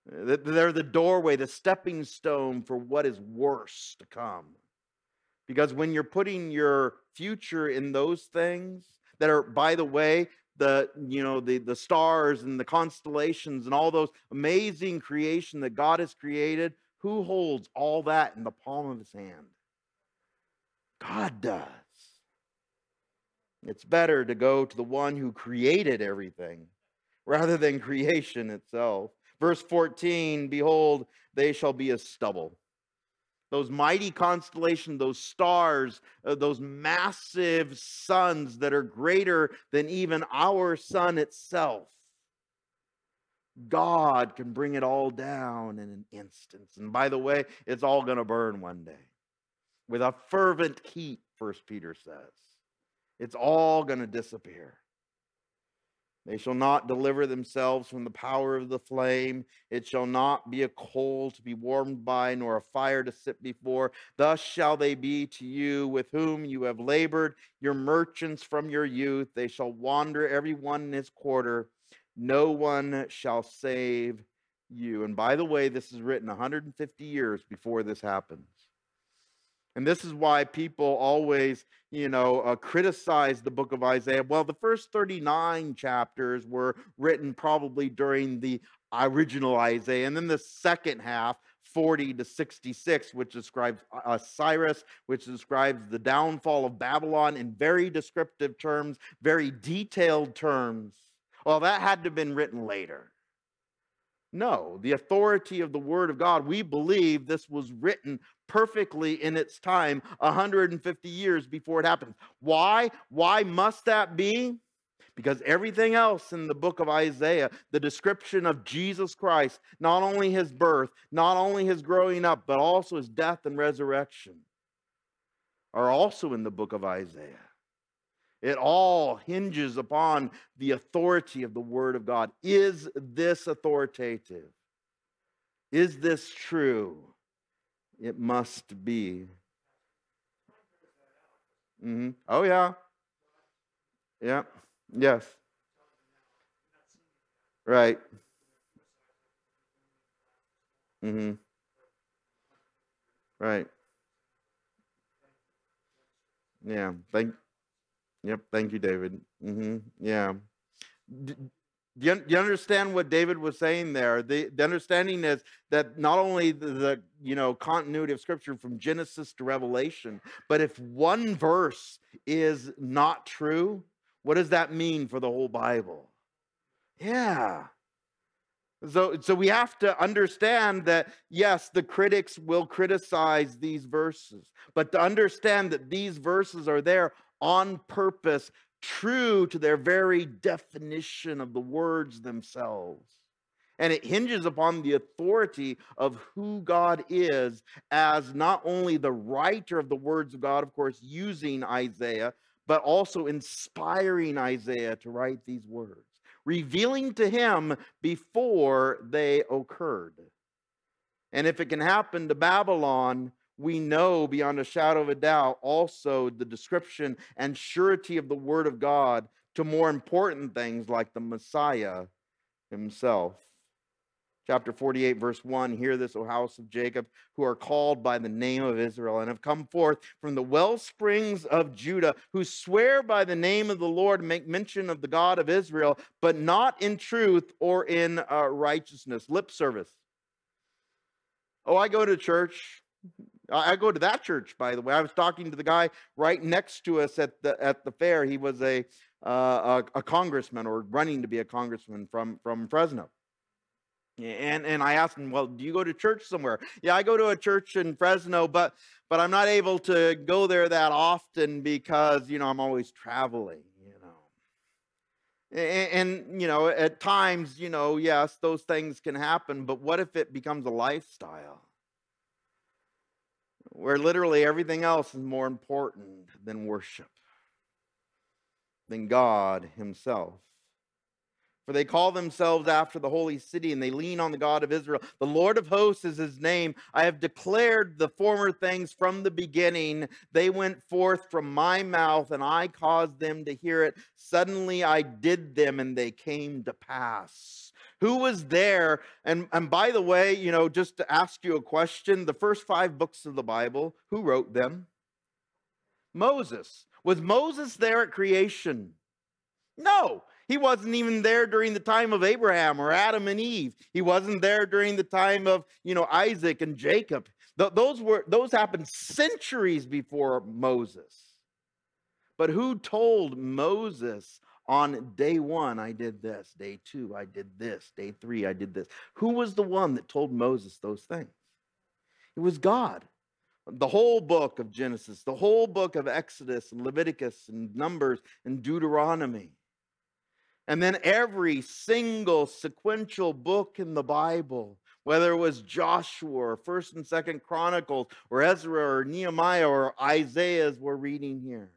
[0.05, 4.45] They're the doorway, the stepping stone for what is worse to come.
[5.47, 8.85] Because when you're putting your future in those things
[9.19, 10.27] that are, by the way,
[10.57, 15.73] the you know the the stars and the constellations and all those amazing creation that
[15.73, 19.47] God has created, who holds all that in the palm of his hand?
[20.99, 21.67] God does.
[23.65, 26.67] It's better to go to the one who created everything
[27.25, 29.11] rather than creation itself.
[29.39, 32.57] Verse 14 Behold, they shall be as stubble.
[33.51, 40.75] Those mighty constellations, those stars, uh, those massive suns that are greater than even our
[40.75, 41.87] sun itself.
[43.69, 46.67] God can bring it all down in an instant.
[46.77, 49.05] And by the way, it's all going to burn one day
[49.87, 52.33] with a fervent heat, First Peter says.
[53.19, 54.73] It's all going to disappear.
[56.25, 59.43] They shall not deliver themselves from the power of the flame.
[59.69, 63.43] It shall not be a coal to be warmed by, nor a fire to sit
[63.43, 63.91] before.
[64.17, 68.85] Thus shall they be to you with whom you have labored, your merchants from your
[68.85, 69.27] youth.
[69.35, 71.67] They shall wander every one in his quarter.
[72.15, 74.23] No one shall save
[74.69, 75.03] you.
[75.03, 78.52] And by the way, this is written 150 years before this happens.
[79.75, 84.23] And this is why people always, you know, uh, criticize the book of Isaiah.
[84.23, 88.61] Well, the first 39 chapters were written probably during the
[88.93, 90.05] original Isaiah.
[90.05, 91.37] And then the second half,
[91.73, 97.51] 40 to 66, which describes uh, uh, Cyrus, which describes the downfall of Babylon in
[97.53, 100.93] very descriptive terms, very detailed terms.
[101.45, 103.11] Well, that had to have been written later.
[104.35, 108.19] No, the authority of the Word of God, we believe this was written
[108.53, 112.13] perfectly in its time 150 years before it happens.
[112.39, 112.91] Why?
[113.09, 114.59] Why must that be?
[115.15, 120.29] Because everything else in the book of Isaiah, the description of Jesus Christ, not only
[120.31, 124.35] his birth, not only his growing up, but also his death and resurrection,
[125.73, 127.49] are also in the book of Isaiah.
[128.43, 132.29] It all hinges upon the authority of the Word of God.
[132.43, 134.49] Is this authoritative?
[135.71, 137.12] Is this true?
[138.03, 139.29] It must be.
[141.83, 142.11] Mm-hmm.
[142.27, 142.73] Oh, yeah.
[144.21, 144.43] Yeah.
[144.95, 145.25] Yes.
[147.65, 147.99] Right.
[151.05, 151.33] Mm-hmm.
[153.39, 153.67] Right.
[156.65, 156.93] Yeah.
[157.11, 157.35] Thank
[158.23, 158.41] Yep.
[158.51, 159.21] Thank you, David.
[159.43, 159.77] Mm-hmm.
[159.99, 160.33] Yeah.
[161.25, 161.35] D-
[161.97, 164.23] do you, you understand what David was saying there?
[164.23, 168.79] The, the understanding is that not only the, the you know continuity of Scripture from
[168.79, 170.19] Genesis to Revelation,
[170.49, 173.83] but if one verse is not true,
[174.23, 176.09] what does that mean for the whole Bible?
[176.99, 177.65] Yeah.
[178.89, 184.91] So, so we have to understand that, yes, the critics will criticize these verses, but
[184.91, 188.51] to understand that these verses are there on purpose,
[188.83, 193.07] true to their very definition of the words themselves.
[193.79, 199.79] And it hinges upon the authority of who God is as not only the writer
[199.79, 202.33] of the words of God, of course, using Isaiah,
[202.67, 210.15] but also inspiring Isaiah to write these words, revealing to him before they occurred.
[211.31, 215.59] And if it can happen to Babylon, we know beyond a shadow of a doubt
[215.61, 221.13] also the description and surety of the Word of God to more important things like
[221.13, 222.05] the Messiah
[222.71, 223.35] himself.
[224.45, 227.05] Chapter 48, verse 1 Hear this, O house of Jacob,
[227.37, 230.77] who are called by the name of Israel, and have come forth from the well
[230.77, 235.07] springs of Judah, who swear by the name of the Lord, make mention of the
[235.07, 239.29] God of Israel, but not in truth or in uh, righteousness.
[239.29, 239.89] Lip service.
[241.65, 242.82] Oh, I go to church.
[243.57, 244.93] I go to that church, by the way.
[244.93, 248.25] I was talking to the guy right next to us at the at the fair.
[248.25, 248.85] He was a
[249.25, 253.09] uh, a, a, congressman or running to be a congressman from from Fresno.
[254.19, 256.59] And and I asked him, well, do you go to church somewhere?
[256.81, 258.73] Yeah, I go to a church in Fresno, but
[259.09, 263.63] but I'm not able to go there that often because you know I'm always traveling.
[263.85, 269.65] You know, And, and, you know, at times, you know, yes, those things can happen,
[269.65, 271.61] but what if it becomes a lifestyle?
[273.75, 277.09] Where literally everything else is more important than worship,
[278.87, 280.35] than God Himself.
[281.65, 284.71] For they call themselves after the holy city and they lean on the God of
[284.73, 285.01] Israel.
[285.19, 286.75] The Lord of hosts is his name.
[286.93, 290.09] I have declared the former things from the beginning.
[290.33, 293.95] They went forth from my mouth and I caused them to hear it.
[294.17, 297.71] Suddenly I did them and they came to pass.
[298.03, 298.99] Who was there?
[299.23, 302.67] And, and by the way, you know, just to ask you a question the first
[302.67, 304.87] five books of the Bible, who wrote them?
[306.13, 306.85] Moses.
[307.05, 308.95] Was Moses there at creation?
[309.77, 310.25] No.
[310.49, 313.73] He wasn't even there during the time of Abraham or Adam and Eve.
[313.93, 317.29] He wasn't there during the time of, you know, Isaac and Jacob.
[317.57, 321.35] Th- those were those happened centuries before Moses.
[322.37, 327.91] But who told Moses on day 1 I did this, day 2 I did this,
[327.95, 328.87] day 3 I did this?
[329.15, 331.31] Who was the one that told Moses those things?
[332.35, 333.03] It was God
[333.67, 338.61] the whole book of Genesis, the whole book of Exodus and Leviticus and Numbers and
[338.61, 339.51] Deuteronomy.
[340.67, 346.93] And then every single sequential book in the Bible, whether it was Joshua or First
[346.93, 351.71] and Second Chronicles or Ezra or Nehemiah or Isaiah, as we're reading here.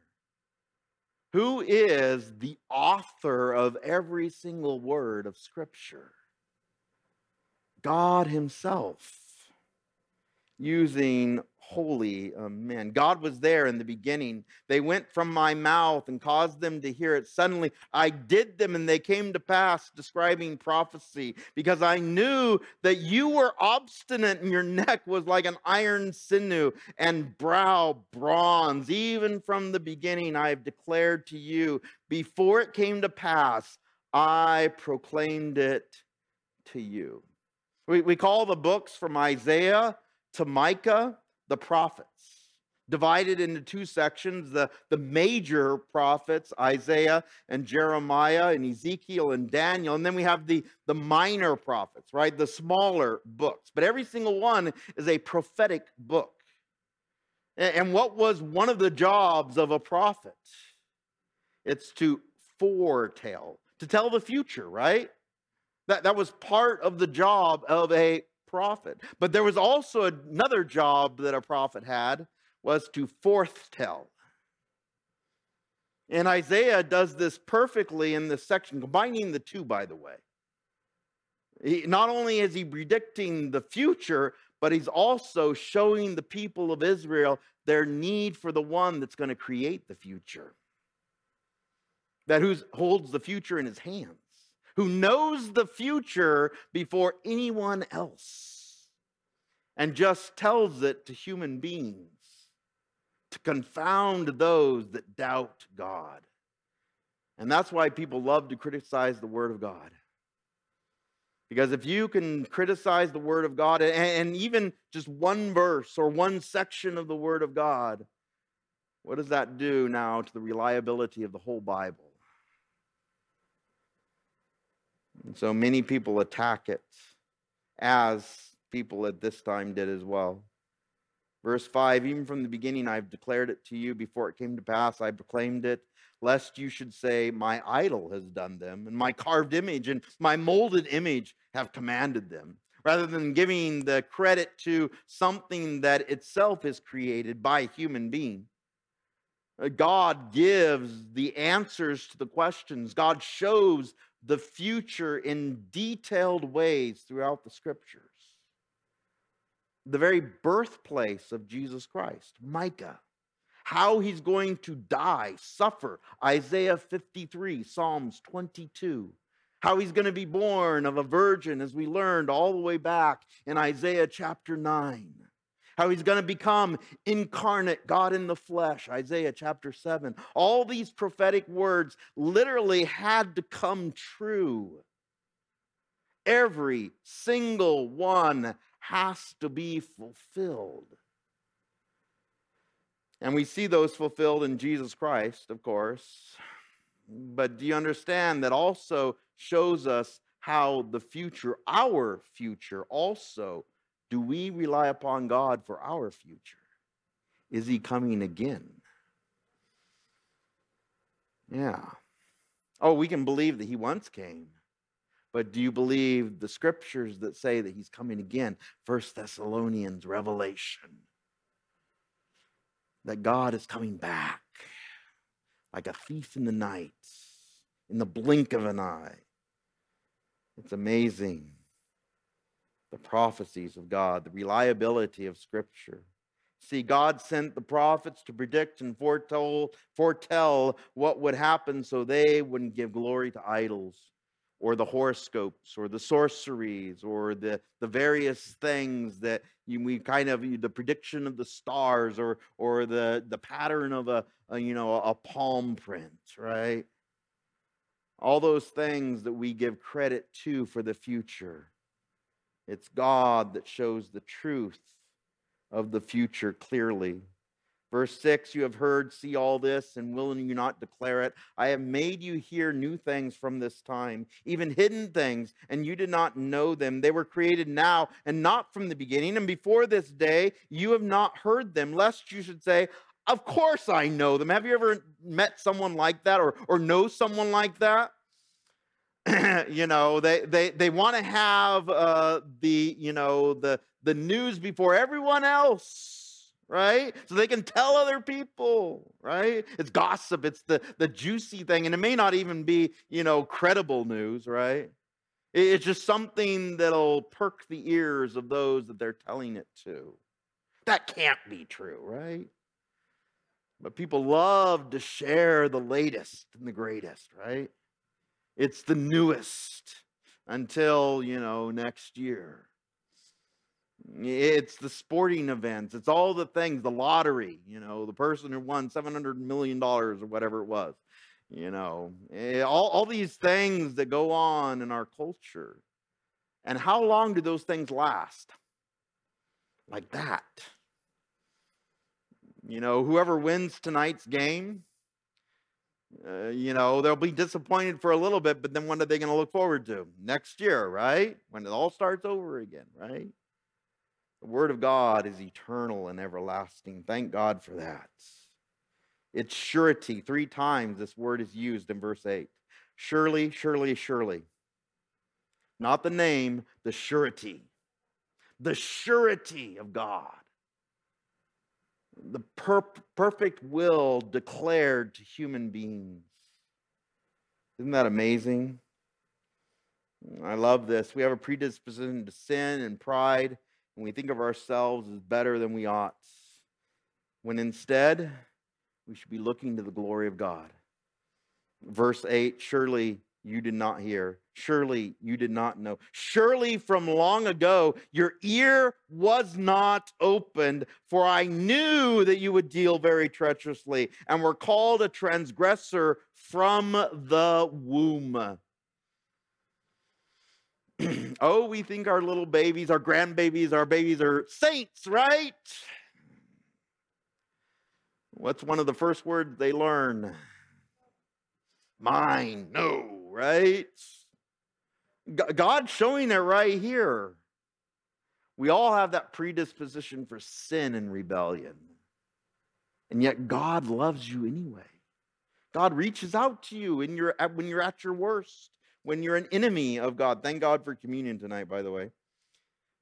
[1.37, 6.09] Who is the author of every single word of Scripture?
[7.83, 9.07] God Himself,
[10.57, 12.91] using holy um, men.
[12.91, 14.45] God was there in the beginning.
[14.69, 17.27] They went from my mouth and caused them to hear it.
[17.27, 22.99] Suddenly I did them and they came to pass, describing prophecy, because I knew that
[22.99, 28.89] you were obstinate and your neck was like an iron sinew and brow bronze.
[28.89, 33.77] Even from the beginning, I have declared to you, before it came to pass,
[34.13, 35.97] I proclaimed it
[36.71, 37.23] to you.
[37.87, 39.97] We, we call the books from Isaiah
[40.35, 41.17] to Micah
[41.47, 42.47] the prophets
[42.89, 49.95] divided into two sections the, the major prophets isaiah and jeremiah and ezekiel and daniel
[49.95, 52.37] and then we have the, the minor prophets right?
[52.37, 56.31] The smaller books but every single one is a prophetic book.
[57.57, 60.33] And, and what was one of the jobs of a prophet?
[61.65, 62.21] It's to
[62.59, 65.09] foretell to tell the future right?
[65.87, 68.99] That, that was part of the job of a prophet.
[69.19, 72.25] But there was also another job that a prophet had
[72.63, 74.09] was to foretell.
[76.09, 80.15] And Isaiah does this perfectly in this section, combining the two, by the way.
[81.63, 86.83] He, not only is he predicting the future, but he's also showing the people of
[86.83, 90.53] Israel their need for the one that's going to create the future,
[92.27, 94.26] that who holds the future in his hands
[94.77, 98.87] who knows the future before anyone else
[99.75, 102.11] and just tells it to human beings
[103.31, 106.21] to confound those that doubt God.
[107.39, 109.91] And that's why people love to criticize the Word of God.
[111.49, 116.09] Because if you can criticize the Word of God and even just one verse or
[116.09, 118.05] one section of the Word of God,
[119.01, 122.06] what does that do now to the reliability of the whole Bible?
[125.27, 126.81] And so many people attack it,
[127.79, 128.25] as
[128.71, 130.41] people at this time did as well.
[131.43, 133.93] Verse 5 Even from the beginning, I've declared it to you.
[133.93, 135.81] Before it came to pass, I proclaimed it,
[136.21, 140.37] lest you should say, My idol has done them, and my carved image and my
[140.37, 142.55] molded image have commanded them.
[142.85, 148.45] Rather than giving the credit to something that itself is created by a human being.
[149.61, 152.93] Uh, God gives the answers to the questions.
[152.93, 153.93] God shows
[154.27, 158.01] the future in detailed ways throughout the scriptures.
[159.85, 162.99] The very birthplace of Jesus Christ, Micah,
[163.63, 169.13] how he's going to die, suffer, Isaiah 53, Psalms 22,
[169.61, 172.77] how he's going to be born of a virgin, as we learned all the way
[172.77, 175.26] back in Isaiah chapter 9
[175.77, 180.15] how he's going to become incarnate, God in the flesh, Isaiah chapter 7.
[180.33, 184.83] All these prophetic words literally had to come true.
[186.25, 190.87] Every single one has to be fulfilled.
[193.21, 196.35] And we see those fulfilled in Jesus Christ, of course.
[197.07, 203.65] But do you understand that also shows us how the future, our future, also
[204.09, 206.57] do we rely upon God for our future?
[207.51, 208.69] Is He coming again?
[211.49, 211.81] Yeah.
[212.79, 214.47] Oh, we can believe that he once came.
[215.33, 218.57] But do you believe the scriptures that say that he's coming again?
[218.85, 220.89] First Thessalonians, Revelation.
[223.05, 224.41] That God is coming back
[225.73, 226.93] like a thief in the night,
[227.89, 229.15] in the blink of an eye.
[230.57, 231.51] It's amazing.
[232.91, 236.03] The prophecies of God, the reliability of Scripture.
[236.59, 242.41] See, God sent the prophets to predict and foretell, foretell what would happen so they
[242.41, 243.97] wouldn't give glory to idols
[244.59, 250.29] or the horoscopes or the sorceries or the, the various things that you, we kind
[250.29, 254.73] of the prediction of the stars or or the the pattern of a, a you
[254.73, 256.85] know a palm print right
[258.19, 261.69] all those things that we give credit to for the future
[262.67, 264.79] it's god that shows the truth
[265.71, 267.21] of the future clearly
[267.91, 271.33] Verse 6 You have heard, see all this, and will you not declare it?
[271.57, 275.95] I have made you hear new things from this time, even hidden things, and you
[275.95, 277.01] did not know them.
[277.01, 279.37] They were created now and not from the beginning.
[279.37, 282.89] And before this day, you have not heard them, lest you should say,
[283.25, 284.49] Of course I know them.
[284.49, 288.11] Have you ever met someone like that or, or know someone like that?
[289.69, 294.59] you know they they they want to have uh the you know the the news
[294.59, 296.27] before everyone else
[296.69, 297.15] right?
[297.27, 299.65] So they can tell other people, right?
[299.79, 303.43] It's gossip, it's the, the juicy thing, and it may not even be, you know,
[303.43, 304.91] credible news, right?
[305.53, 310.13] It's just something that'll perk the ears of those that they're telling it to.
[310.85, 312.47] That can't be true, right?
[313.81, 317.69] But people love to share the latest and the greatest, right?
[318.57, 320.01] It's the newest
[320.47, 322.65] until, you know, next year.
[324.19, 325.93] It's the sporting events.
[325.93, 330.15] It's all the things, the lottery, you know, the person who won $700 million or
[330.15, 330.95] whatever it was,
[331.49, 335.79] you know, eh, all, all these things that go on in our culture.
[336.65, 338.49] And how long do those things last?
[339.89, 340.43] Like that.
[342.67, 344.83] You know, whoever wins tonight's game,
[346.25, 349.19] uh, you know, they'll be disappointed for a little bit, but then what are they
[349.19, 350.07] going to look forward to?
[350.23, 351.37] Next year, right?
[351.49, 353.27] When it all starts over again, right?
[354.41, 357.03] The Word of God is eternal and everlasting.
[357.07, 358.09] Thank God for that.
[359.33, 360.21] It's surety.
[360.21, 362.49] Three times this word is used in verse 8.
[362.95, 364.43] Surely, surely, surely.
[365.79, 367.63] Not the name, the surety.
[368.59, 370.33] The surety of God.
[372.31, 372.81] The per-
[373.15, 376.23] perfect will declared to human beings.
[377.79, 378.79] Isn't that amazing?
[380.43, 381.13] I love this.
[381.13, 383.57] We have a predisposition to sin and pride
[383.97, 386.15] and we think of ourselves as better than we ought,
[387.41, 388.31] when instead
[389.07, 390.69] we should be looking to the glory of God.
[391.83, 394.39] Verse 8 Surely you did not hear.
[394.53, 395.99] Surely you did not know.
[396.11, 402.69] Surely from long ago your ear was not opened, for I knew that you would
[402.69, 408.57] deal very treacherously and were called a transgressor from the womb.
[411.41, 415.53] oh, we think our little babies, our grandbabies, our babies are saints, right?
[418.31, 420.35] What's one of the first words they learn?
[421.99, 423.85] Mine, no, right?
[425.55, 427.33] God's showing it right here.
[428.57, 431.75] We all have that predisposition for sin and rebellion.
[433.11, 434.81] And yet God loves you anyway.
[435.73, 438.71] God reaches out to you when you're when you're at your worst
[439.07, 440.43] when you're an enemy of God.
[440.43, 442.11] Thank God for communion tonight, by the way.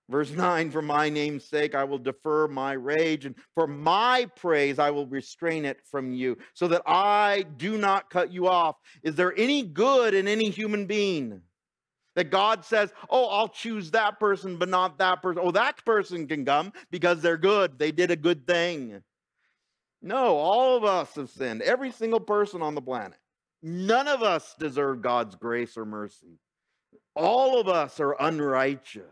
[0.08, 4.78] Verse 9, for my name's sake, I will defer my rage, and for my praise,
[4.78, 8.76] I will restrain it from you, so that I do not cut you off.
[9.01, 11.41] Is there any good in any human being?
[12.16, 15.41] That God says, oh, I'll choose that person, but not that person.
[15.43, 17.78] Oh, that person can come because they're good.
[17.78, 19.01] They did a good thing.
[20.01, 21.62] No, all of us have sinned.
[21.64, 23.18] Every single person on the planet.
[23.64, 26.38] None of us deserve God's grace or mercy.
[27.16, 29.03] All of us are unrighteous.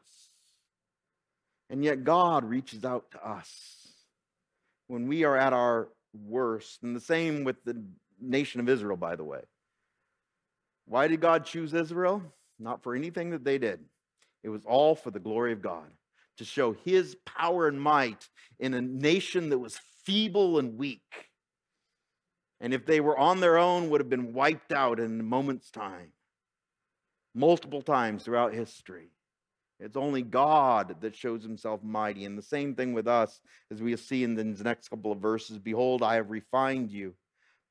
[1.74, 3.50] And yet God reaches out to us
[4.90, 6.84] when we are at our worst.
[6.84, 7.84] And the same with the
[8.22, 9.42] nation of Israel, by the way.
[10.86, 12.22] Why did God choose Israel?
[12.60, 13.80] Not for anything that they did,
[14.44, 15.90] it was all for the glory of God,
[16.38, 21.02] to show his power and might in a nation that was feeble and weak
[22.60, 25.72] and if they were on their own would have been wiped out in a moment's
[25.72, 26.12] time
[27.34, 29.08] multiple times throughout history
[29.84, 33.96] it's only god that shows himself mighty and the same thing with us as we
[33.96, 37.14] see in the next couple of verses behold i have refined you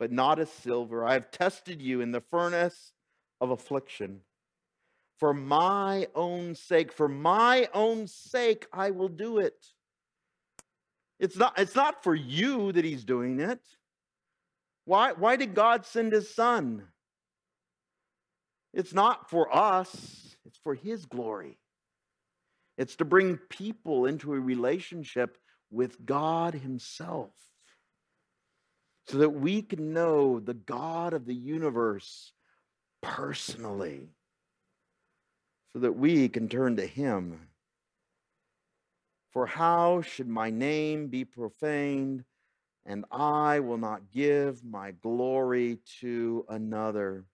[0.02, 1.04] but not as silver.
[1.04, 2.90] I have tested you in the furnace
[3.40, 4.22] of affliction.
[5.20, 9.64] For my own sake, for my own sake, I will do it.
[11.20, 13.60] It's not, it's not for you that he's doing it.
[14.86, 16.82] Why, why did God send his son?
[18.74, 21.58] It's not for us, it's for his glory.
[22.82, 25.38] It's to bring people into a relationship
[25.70, 27.30] with God himself
[29.06, 32.32] so that we can know the God of the universe
[33.00, 34.08] personally,
[35.72, 37.46] so that we can turn to him.
[39.30, 42.24] For how should my name be profaned?
[42.84, 47.26] And I will not give my glory to another.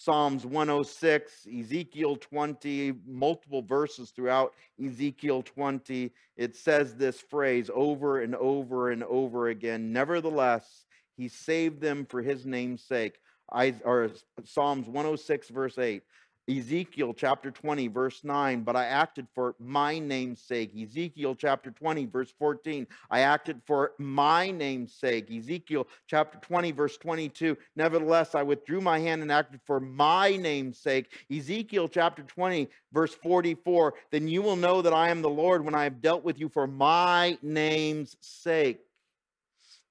[0.00, 6.10] Psalms 106, Ezekiel 20, multiple verses throughout Ezekiel 20.
[6.38, 9.92] It says this phrase over and over and over again.
[9.92, 10.86] Nevertheless,
[11.18, 13.20] he saved them for his name's sake.
[13.52, 14.08] I, or
[14.42, 16.02] Psalms 106, verse 8.
[16.50, 20.72] Ezekiel chapter 20, verse 9, but I acted for my name's sake.
[20.76, 25.30] Ezekiel chapter 20, verse 14, I acted for my name's sake.
[25.30, 30.78] Ezekiel chapter 20, verse 22, nevertheless, I withdrew my hand and acted for my name's
[30.78, 31.06] sake.
[31.30, 35.74] Ezekiel chapter 20, verse 44, then you will know that I am the Lord when
[35.74, 38.80] I have dealt with you for my name's sake.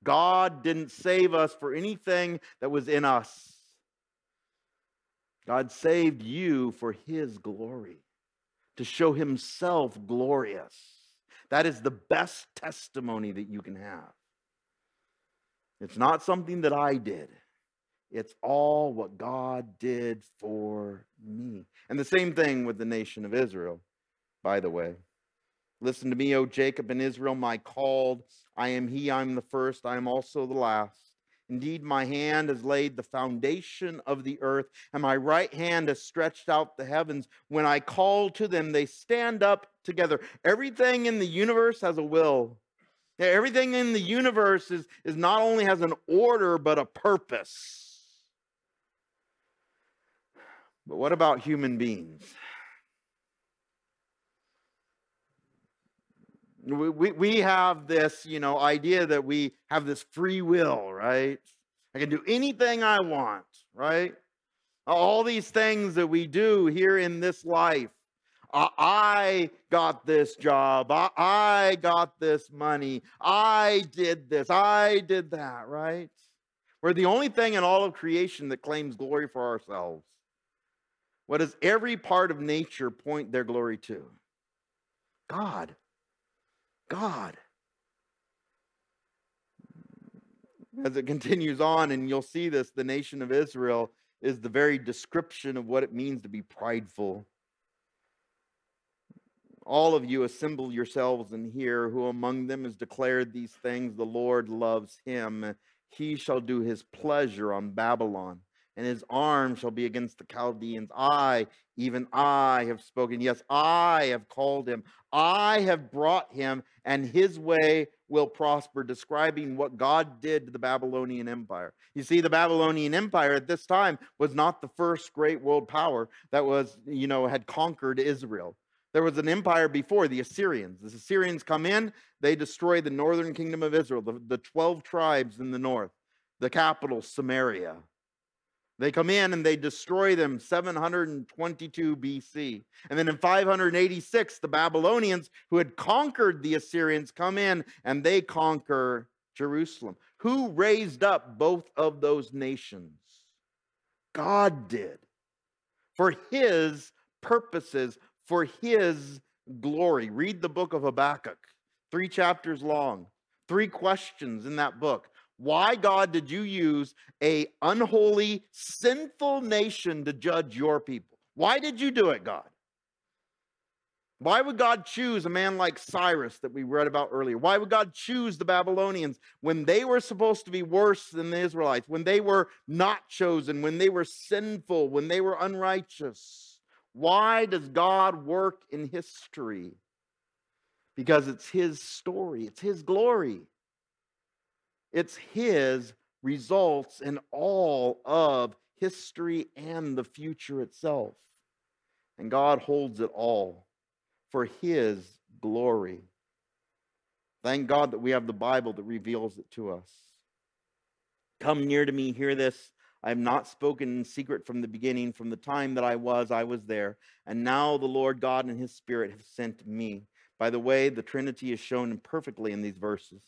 [0.03, 3.59] God didn't save us for anything that was in us.
[5.50, 8.04] God saved you for his glory,
[8.78, 10.76] to show himself glorious.
[11.50, 14.14] That is the best testimony that you can have.
[15.82, 17.30] It's not something that I did.
[18.12, 21.66] It's all what God did for me.
[21.89, 23.82] And the same thing with the nation of Israel,
[24.43, 24.93] by the way.
[25.82, 28.22] Listen to me, O Jacob and Israel, my called.
[28.56, 31.09] I am he, I am the first, I am also the last.
[31.50, 36.02] Indeed, my hand has laid the foundation of the earth, and my right hand has
[36.02, 37.28] stretched out the heavens.
[37.47, 40.20] When I call to them, they stand up together.
[40.45, 42.60] Everything in the universe has a will.
[43.18, 47.89] Everything in the universe is, is not only has an order, but a purpose.
[50.86, 52.24] But what about human beings?
[56.78, 61.40] We, we, we have this, you know, idea that we have this free will, right?
[61.96, 64.14] I can do anything I want, right?
[64.86, 67.90] All these things that we do here in this life.
[68.52, 70.88] I got this job.
[70.92, 73.04] I got this money.
[73.22, 74.50] I did this.
[74.50, 76.10] I did that, right?
[76.82, 80.04] We're the only thing in all of creation that claims glory for ourselves.
[81.28, 84.04] What does every part of nature point their glory to?
[85.30, 85.76] God.
[86.90, 87.38] God.
[90.84, 94.78] As it continues on, and you'll see this, the nation of Israel is the very
[94.78, 97.26] description of what it means to be prideful.
[99.66, 103.96] All of you assemble yourselves and hear who among them has declared these things.
[103.96, 105.56] The Lord loves him.
[105.90, 108.40] He shall do his pleasure on Babylon
[108.80, 110.90] and his arm shall be against the Chaldeans.
[110.96, 113.20] I, even I, have spoken.
[113.20, 114.86] Yes, I have called him.
[115.12, 120.60] I have brought him, and his way will prosper, describing what God did to the
[120.60, 121.74] Babylonian Empire.
[121.94, 126.08] You see, the Babylonian Empire at this time was not the first great world power
[126.32, 128.56] that was, you know, had conquered Israel.
[128.94, 130.80] There was an empire before, the Assyrians.
[130.80, 135.42] The Assyrians come in, they destroy the northern kingdom of Israel, the, the 12 tribes
[135.42, 135.92] in the north,
[136.40, 137.76] the capital, Samaria.
[138.80, 142.64] They come in and they destroy them 722 BC.
[142.90, 148.22] And then in 586, the Babylonians, who had conquered the Assyrians, come in and they
[148.22, 149.98] conquer Jerusalem.
[150.20, 152.94] Who raised up both of those nations?
[154.14, 155.00] God did.
[155.96, 159.20] For his purposes, for his
[159.60, 160.10] glory.
[160.10, 161.38] Read the book of Habakkuk,
[161.92, 163.08] three chapters long,
[163.50, 165.10] three questions in that book.
[165.40, 171.18] Why, God, did you use a unholy, sinful nation to judge your people?
[171.36, 172.44] Why did you do it, God?
[174.18, 177.38] Why would God choose a man like Cyrus that we read about earlier?
[177.38, 181.40] Why would God choose the Babylonians when they were supposed to be worse than the
[181.40, 186.60] Israelites, when they were not chosen, when they were sinful, when they were unrighteous?
[186.92, 189.72] Why does God work in history?
[190.98, 193.44] Because it's His story, it's His glory.
[194.92, 201.16] It's His results in all of history and the future itself.
[202.18, 203.66] And God holds it all
[204.32, 205.06] for His
[205.42, 206.02] glory.
[207.44, 209.90] Thank God that we have the Bible that reveals it to us.
[211.40, 212.72] Come near to me, hear this.
[213.02, 216.32] I have not spoken in secret from the beginning, from the time that I was,
[216.32, 216.98] I was there.
[217.26, 220.04] And now the Lord God and his Spirit have sent me.
[220.38, 223.22] By the way, the Trinity is shown perfectly in these verses.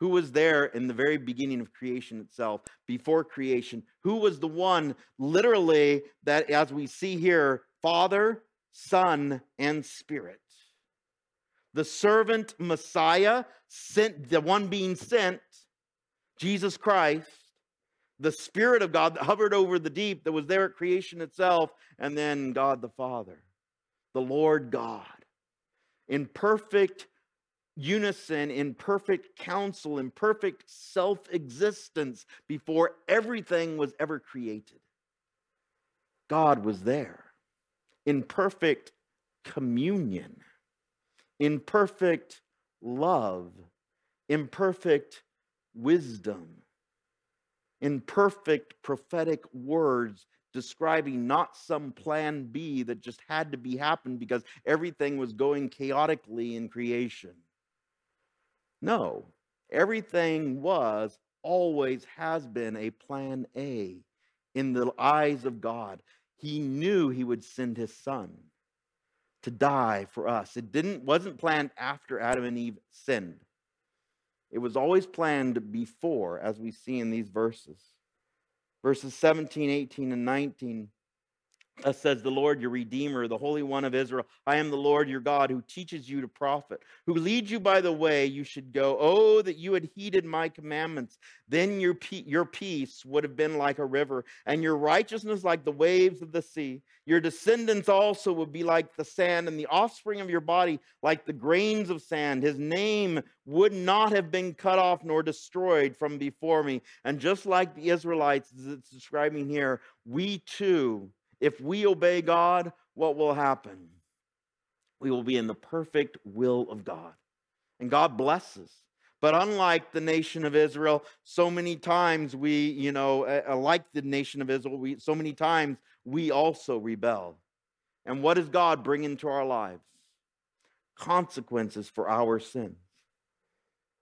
[0.00, 3.82] Who was there in the very beginning of creation itself, before creation?
[4.04, 8.42] Who was the one, literally, that as we see here, Father,
[8.72, 10.40] Son, and Spirit?
[11.72, 15.40] The servant Messiah, sent, the one being sent,
[16.38, 17.28] Jesus Christ,
[18.18, 21.70] the Spirit of God that hovered over the deep, that was there at creation itself,
[21.98, 23.42] and then God the Father,
[24.14, 25.06] the Lord God,
[26.08, 27.06] in perfect
[27.76, 34.80] unison, in perfect counsel, in perfect self existence before everything was ever created.
[36.28, 37.24] God was there
[38.06, 38.92] in perfect
[39.44, 40.36] communion,
[41.38, 42.40] in perfect
[42.82, 43.52] love,
[44.28, 45.22] in perfect
[45.74, 46.48] wisdom,
[47.80, 54.18] in perfect prophetic words describing not some plan B that just had to be happened
[54.18, 57.34] because everything was going chaotically in creation.
[58.86, 59.24] No,
[59.72, 63.96] everything was, always has been a plan A
[64.54, 66.00] in the eyes of God.
[66.36, 68.30] He knew he would send his son
[69.42, 70.56] to die for us.
[70.56, 73.40] It didn't wasn't planned after Adam and Eve sinned.
[74.52, 77.80] It was always planned before, as we see in these verses.
[78.84, 80.90] Verses 17, 18, and 19
[81.82, 84.26] Thus says the Lord, your Redeemer, the Holy One of Israel.
[84.46, 87.82] I am the Lord your God who teaches you to profit, who leads you by
[87.82, 88.96] the way you should go.
[88.98, 91.18] Oh, that you had heeded my commandments.
[91.48, 95.72] Then your, your peace would have been like a river, and your righteousness like the
[95.72, 96.80] waves of the sea.
[97.04, 101.26] Your descendants also would be like the sand, and the offspring of your body like
[101.26, 102.42] the grains of sand.
[102.42, 106.80] His name would not have been cut off nor destroyed from before me.
[107.04, 111.10] And just like the Israelites, as it's describing here, we too
[111.40, 113.88] if we obey God, what will happen?
[115.00, 117.12] We will be in the perfect will of God.
[117.80, 118.70] And God blesses.
[119.20, 124.40] But unlike the nation of Israel, so many times we, you know, like the nation
[124.42, 127.38] of Israel, we, so many times we also rebel.
[128.04, 129.82] And what does God bring into our lives?
[130.96, 132.76] Consequences for our sins.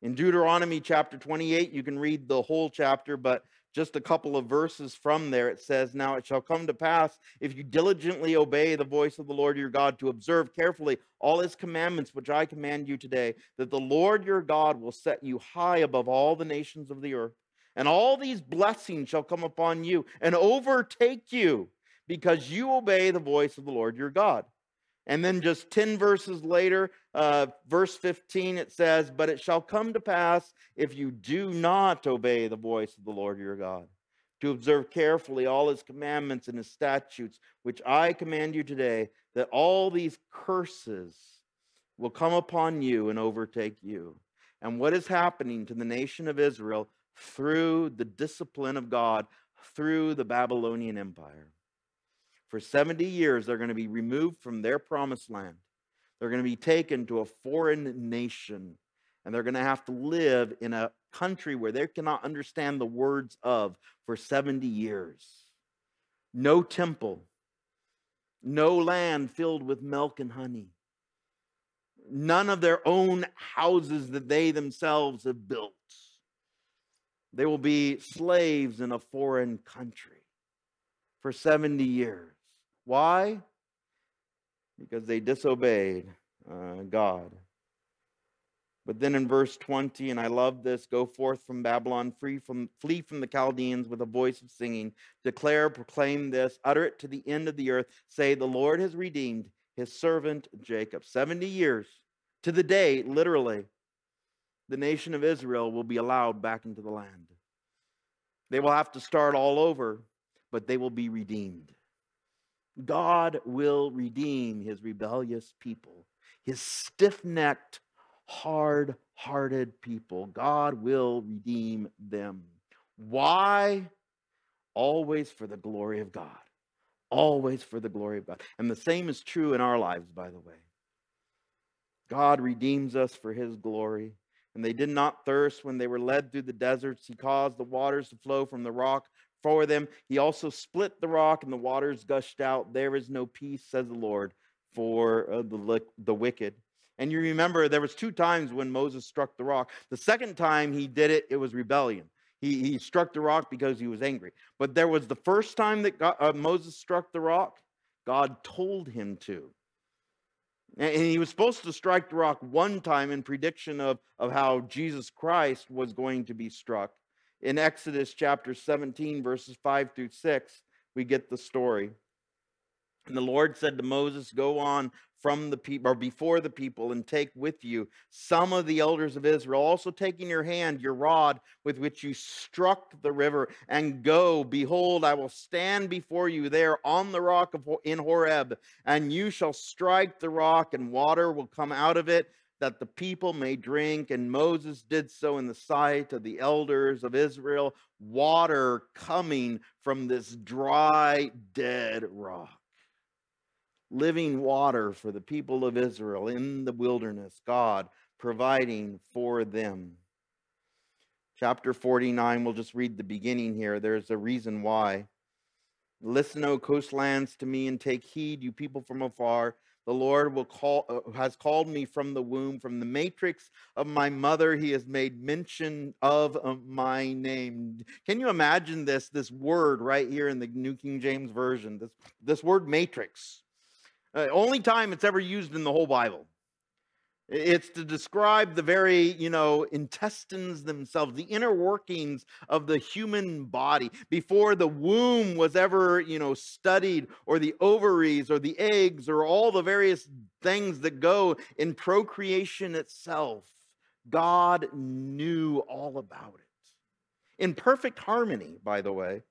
[0.02, 3.44] In Deuteronomy chapter 28, you can read the whole chapter, but
[3.74, 7.18] just a couple of verses from there, it says, Now it shall come to pass,
[7.40, 11.40] if you diligently obey the voice of the Lord your God, to observe carefully all
[11.40, 15.38] his commandments which I command you today, that the Lord your God will set you
[15.38, 17.34] high above all the nations of the earth.
[17.76, 21.68] And all these blessings shall come upon you and overtake you,
[22.06, 24.44] because you obey the voice of the Lord your God.
[25.06, 29.92] And then just 10 verses later, uh, verse 15, it says, But it shall come
[29.92, 33.86] to pass if you do not obey the voice of the Lord your God,
[34.40, 39.48] to observe carefully all his commandments and his statutes, which I command you today, that
[39.52, 41.16] all these curses
[41.98, 44.16] will come upon you and overtake you.
[44.60, 49.26] And what is happening to the nation of Israel through the discipline of God,
[49.76, 51.52] through the Babylonian Empire?
[52.48, 55.56] For 70 years, they're going to be removed from their promised land.
[56.18, 58.76] They're going to be taken to a foreign nation,
[59.24, 62.86] and they're going to have to live in a country where they cannot understand the
[62.86, 65.44] words of for 70 years.
[66.32, 67.22] No temple,
[68.42, 70.68] no land filled with milk and honey,
[72.10, 75.72] none of their own houses that they themselves have built.
[77.32, 80.22] They will be slaves in a foreign country
[81.20, 82.32] for 70 years.
[82.84, 83.40] Why?
[84.78, 86.06] Because they disobeyed
[86.50, 87.30] uh, God.
[88.86, 92.68] But then in verse 20, and I love this go forth from Babylon, free from,
[92.80, 94.92] flee from the Chaldeans with a voice of singing.
[95.24, 97.86] Declare, proclaim this, utter it to the end of the earth.
[98.08, 101.04] Say, The Lord has redeemed his servant Jacob.
[101.04, 101.86] 70 years
[102.42, 103.64] to the day, literally,
[104.68, 107.28] the nation of Israel will be allowed back into the land.
[108.50, 110.02] They will have to start all over,
[110.52, 111.72] but they will be redeemed.
[112.82, 116.06] God will redeem his rebellious people,
[116.44, 117.80] his stiff necked,
[118.26, 120.26] hard hearted people.
[120.26, 122.42] God will redeem them.
[122.96, 123.88] Why?
[124.74, 126.28] Always for the glory of God.
[127.10, 128.42] Always for the glory of God.
[128.58, 130.54] And the same is true in our lives, by the way.
[132.10, 134.12] God redeems us for his glory.
[134.54, 137.06] And they did not thirst when they were led through the deserts.
[137.06, 139.06] He caused the waters to flow from the rock
[139.44, 139.86] for them.
[140.08, 142.72] He also split the rock, and the waters gushed out.
[142.72, 144.32] There is no peace, says the Lord,
[144.74, 146.54] for uh, the, the wicked.
[146.98, 149.70] And you remember there was two times when Moses struck the rock.
[149.90, 152.06] The second time he did it, it was rebellion.
[152.40, 154.32] He, he struck the rock because he was angry.
[154.58, 157.58] But there was the first time that God, uh, Moses struck the rock,
[158.06, 159.50] God told him to.
[160.78, 164.60] And he was supposed to strike the rock one time in prediction of, of how
[164.60, 166.92] Jesus Christ was going to be struck.
[167.42, 170.62] In Exodus chapter 17, verses 5 through 6,
[170.94, 171.90] we get the story.
[173.06, 176.92] And the Lord said to Moses, Go on from the people or before the people
[176.92, 180.82] and take with you some of the elders of Israel, also take in your hand
[180.82, 184.44] your rod with which you struck the river, and go.
[184.44, 189.30] Behold, I will stand before you there on the rock of, in Horeb, and you
[189.30, 192.30] shall strike the rock, and water will come out of it.
[192.64, 194.10] That the people may drink.
[194.10, 200.08] And Moses did so in the sight of the elders of Israel, water coming from
[200.08, 202.58] this dry, dead rock
[203.90, 207.86] living water for the people of Israel in the wilderness, God
[208.18, 209.92] providing for them.
[211.38, 213.78] Chapter 49, we'll just read the beginning here.
[213.78, 215.04] There's a reason why.
[216.00, 219.56] Listen, O coastlands, to me, and take heed, you people from afar.
[219.86, 223.86] The Lord will call, uh, has called me from the womb, from the matrix of
[223.86, 224.56] my mother.
[224.56, 227.84] He has made mention of uh, my name.
[228.06, 229.08] Can you imagine this?
[229.10, 231.78] This word right here in the New King James Version.
[231.78, 231.90] This
[232.22, 233.42] this word matrix.
[234.14, 236.26] Uh, only time it's ever used in the whole Bible.
[237.28, 243.46] It's to describe the very, you know, intestines themselves, the inner workings of the human
[243.46, 249.08] body before the womb was ever, you know, studied, or the ovaries, or the eggs,
[249.08, 250.06] or all the various
[250.42, 253.44] things that go in procreation itself.
[254.10, 257.42] God knew all about it.
[257.42, 259.22] In perfect harmony, by the way.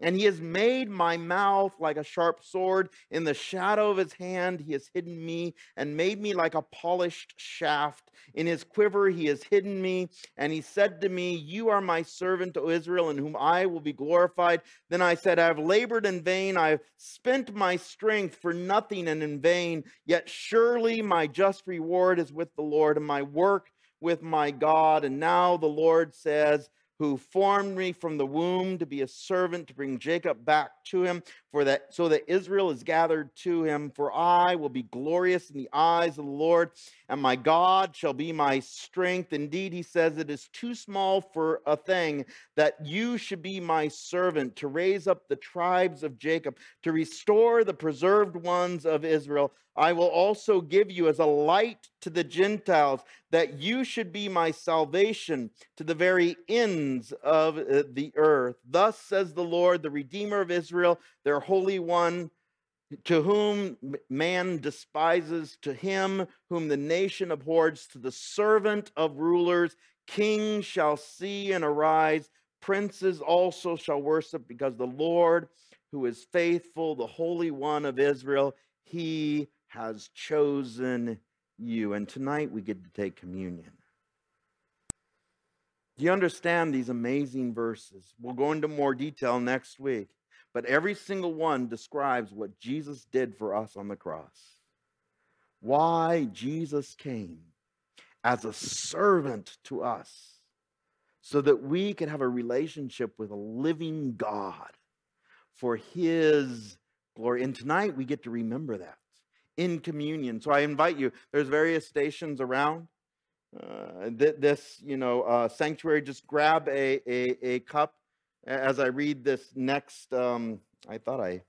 [0.00, 2.90] And he has made my mouth like a sharp sword.
[3.10, 6.62] In the shadow of his hand, he has hidden me and made me like a
[6.62, 8.10] polished shaft.
[8.34, 10.08] In his quiver, he has hidden me.
[10.36, 13.80] And he said to me, You are my servant, O Israel, in whom I will
[13.80, 14.62] be glorified.
[14.88, 16.56] Then I said, I have labored in vain.
[16.56, 19.84] I have spent my strength for nothing and in vain.
[20.06, 23.70] Yet surely my just reward is with the Lord and my work
[24.00, 25.04] with my God.
[25.04, 26.68] And now the Lord says,
[26.98, 31.02] who formed me from the womb to be a servant to bring Jacob back to
[31.02, 35.50] him for that so that Israel is gathered to him for I will be glorious
[35.50, 36.70] in the eyes of the Lord
[37.08, 41.60] and my God shall be my strength indeed he says it is too small for
[41.66, 42.24] a thing
[42.56, 47.64] that you should be my servant to raise up the tribes of Jacob to restore
[47.64, 52.24] the preserved ones of Israel I will also give you as a light to the
[52.24, 58.56] Gentiles, that you should be my salvation to the very ends of uh, the earth.
[58.68, 62.30] Thus says the Lord, the Redeemer of Israel, their Holy One,
[63.04, 63.76] to whom
[64.08, 69.76] man despises, to him whom the nation abhors, to the servant of rulers,
[70.06, 72.30] kings shall see and arise,
[72.62, 75.48] princes also shall worship, because the Lord,
[75.92, 78.54] who is faithful, the Holy One of Israel,
[78.84, 81.18] he has chosen
[81.58, 81.92] you.
[81.92, 83.72] And tonight we get to take communion.
[85.98, 88.14] Do you understand these amazing verses?
[88.18, 90.08] We'll go into more detail next week,
[90.54, 94.56] but every single one describes what Jesus did for us on the cross.
[95.60, 97.40] Why Jesus came
[98.24, 100.38] as a servant to us
[101.20, 104.70] so that we could have a relationship with a living God
[105.54, 106.78] for his
[107.16, 107.42] glory.
[107.42, 108.96] And tonight we get to remember that
[109.56, 110.40] in communion.
[110.40, 112.88] So I invite you, there's various stations around.
[113.58, 117.94] Uh, th- this, you know, uh, sanctuary, just grab a, a, a, cup
[118.46, 120.12] as I read this next.
[120.12, 121.42] Um, I thought I.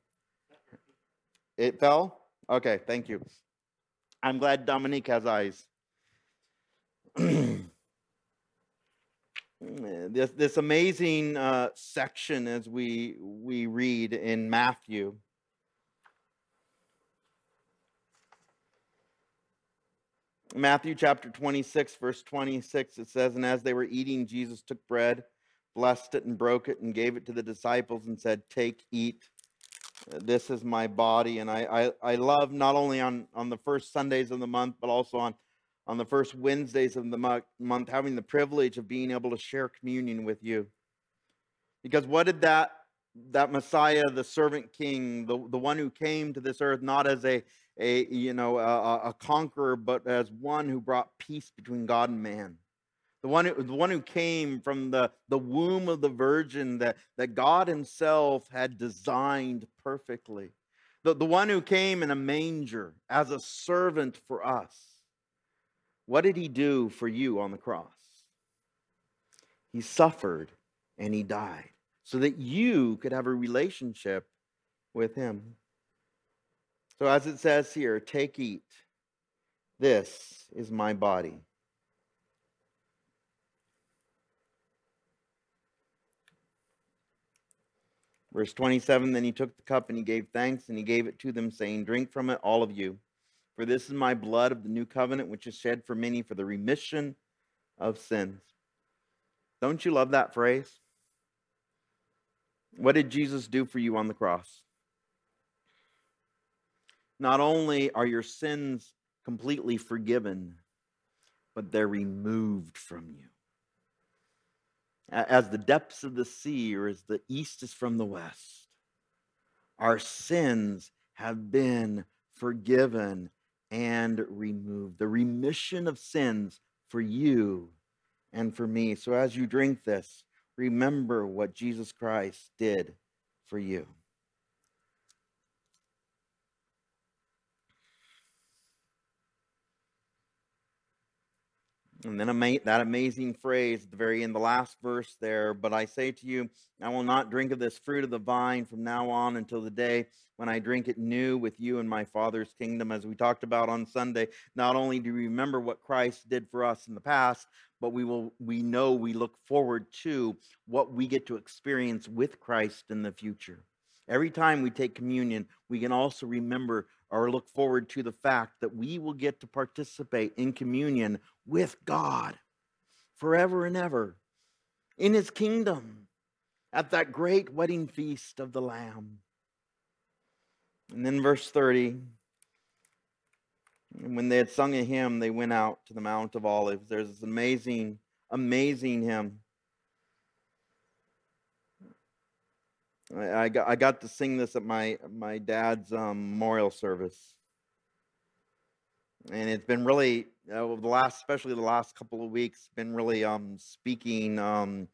[1.57, 2.21] It fell?
[2.49, 3.23] Okay, thank you.
[4.23, 5.65] I'm glad Dominique has eyes.
[9.61, 15.15] this this amazing uh, section as we we read in Matthew.
[20.55, 25.23] Matthew chapter 26, verse 26, it says, And as they were eating, Jesus took bread,
[25.75, 29.29] blessed it, and broke it, and gave it to the disciples, and said, Take, eat.
[30.13, 31.39] Uh, this is my body.
[31.39, 34.75] And I, I, I love not only on, on the first Sundays of the month,
[34.81, 35.35] but also on,
[35.87, 39.69] on the first Wednesdays of the month, having the privilege of being able to share
[39.69, 40.67] communion with you.
[41.83, 42.71] Because what did that
[43.31, 47.25] that Messiah, the servant king, the, the one who came to this earth not as
[47.25, 47.43] a
[47.79, 52.21] a you know a, a conqueror, but as one who brought peace between God and
[52.21, 52.57] man.
[53.21, 56.97] The one, who, the one who came from the, the womb of the virgin that,
[57.17, 60.53] that God Himself had designed perfectly.
[61.03, 64.73] The, the one who came in a manger as a servant for us.
[66.05, 67.87] What did He do for you on the cross?
[69.71, 70.51] He suffered
[70.97, 71.69] and he died
[72.03, 74.27] so that you could have a relationship
[74.93, 75.55] with him.
[76.97, 78.63] So, as it says here, take, eat.
[79.79, 81.39] This is my body.
[88.39, 91.19] Verse 27 Then he took the cup and he gave thanks and he gave it
[91.19, 92.97] to them, saying, Drink from it, all of you.
[93.57, 96.35] For this is my blood of the new covenant, which is shed for many for
[96.35, 97.17] the remission
[97.77, 98.39] of sins.
[99.61, 100.71] Don't you love that phrase?
[102.77, 104.61] What did Jesus do for you on the cross?
[107.19, 108.93] Not only are your sins
[109.25, 110.55] completely forgiven,
[111.55, 113.25] but they're removed from you.
[115.11, 118.67] As the depths of the sea, or as the east is from the west,
[119.79, 122.05] our sins have been
[122.35, 123.29] forgiven
[123.71, 124.99] and removed.
[124.99, 127.69] The remission of sins for you
[128.33, 128.95] and for me.
[128.95, 130.23] So as you drink this,
[130.57, 132.93] remember what Jesus Christ did
[133.47, 133.87] for you.
[142.05, 145.53] And then ama- that amazing phrase at the very end, the last verse there.
[145.53, 146.49] But I say to you,
[146.81, 149.69] I will not drink of this fruit of the vine from now on until the
[149.69, 152.93] day when I drink it new with you in my Father's kingdom.
[152.93, 156.63] As we talked about on Sunday, not only do we remember what Christ did for
[156.63, 157.45] us in the past,
[157.81, 160.37] but we will we know we look forward to
[160.67, 163.65] what we get to experience with Christ in the future.
[164.07, 168.61] Every time we take communion, we can also remember or look forward to the fact
[168.61, 172.37] that we will get to participate in communion with God
[173.17, 174.15] forever and ever
[174.97, 176.07] in his kingdom
[176.71, 179.19] at that great wedding feast of the Lamb.
[180.91, 181.97] And then verse 30
[183.97, 186.87] and when they had sung a hymn, they went out to the Mount of Olives.
[186.87, 187.99] There's this amazing,
[188.29, 189.39] amazing hymn.
[193.17, 197.33] I, got, I got to sing this at my, my dad's um, memorial service.
[199.31, 203.23] And it's been really, uh, the last, especially the last couple of weeks, been really
[203.23, 204.87] um, speaking um,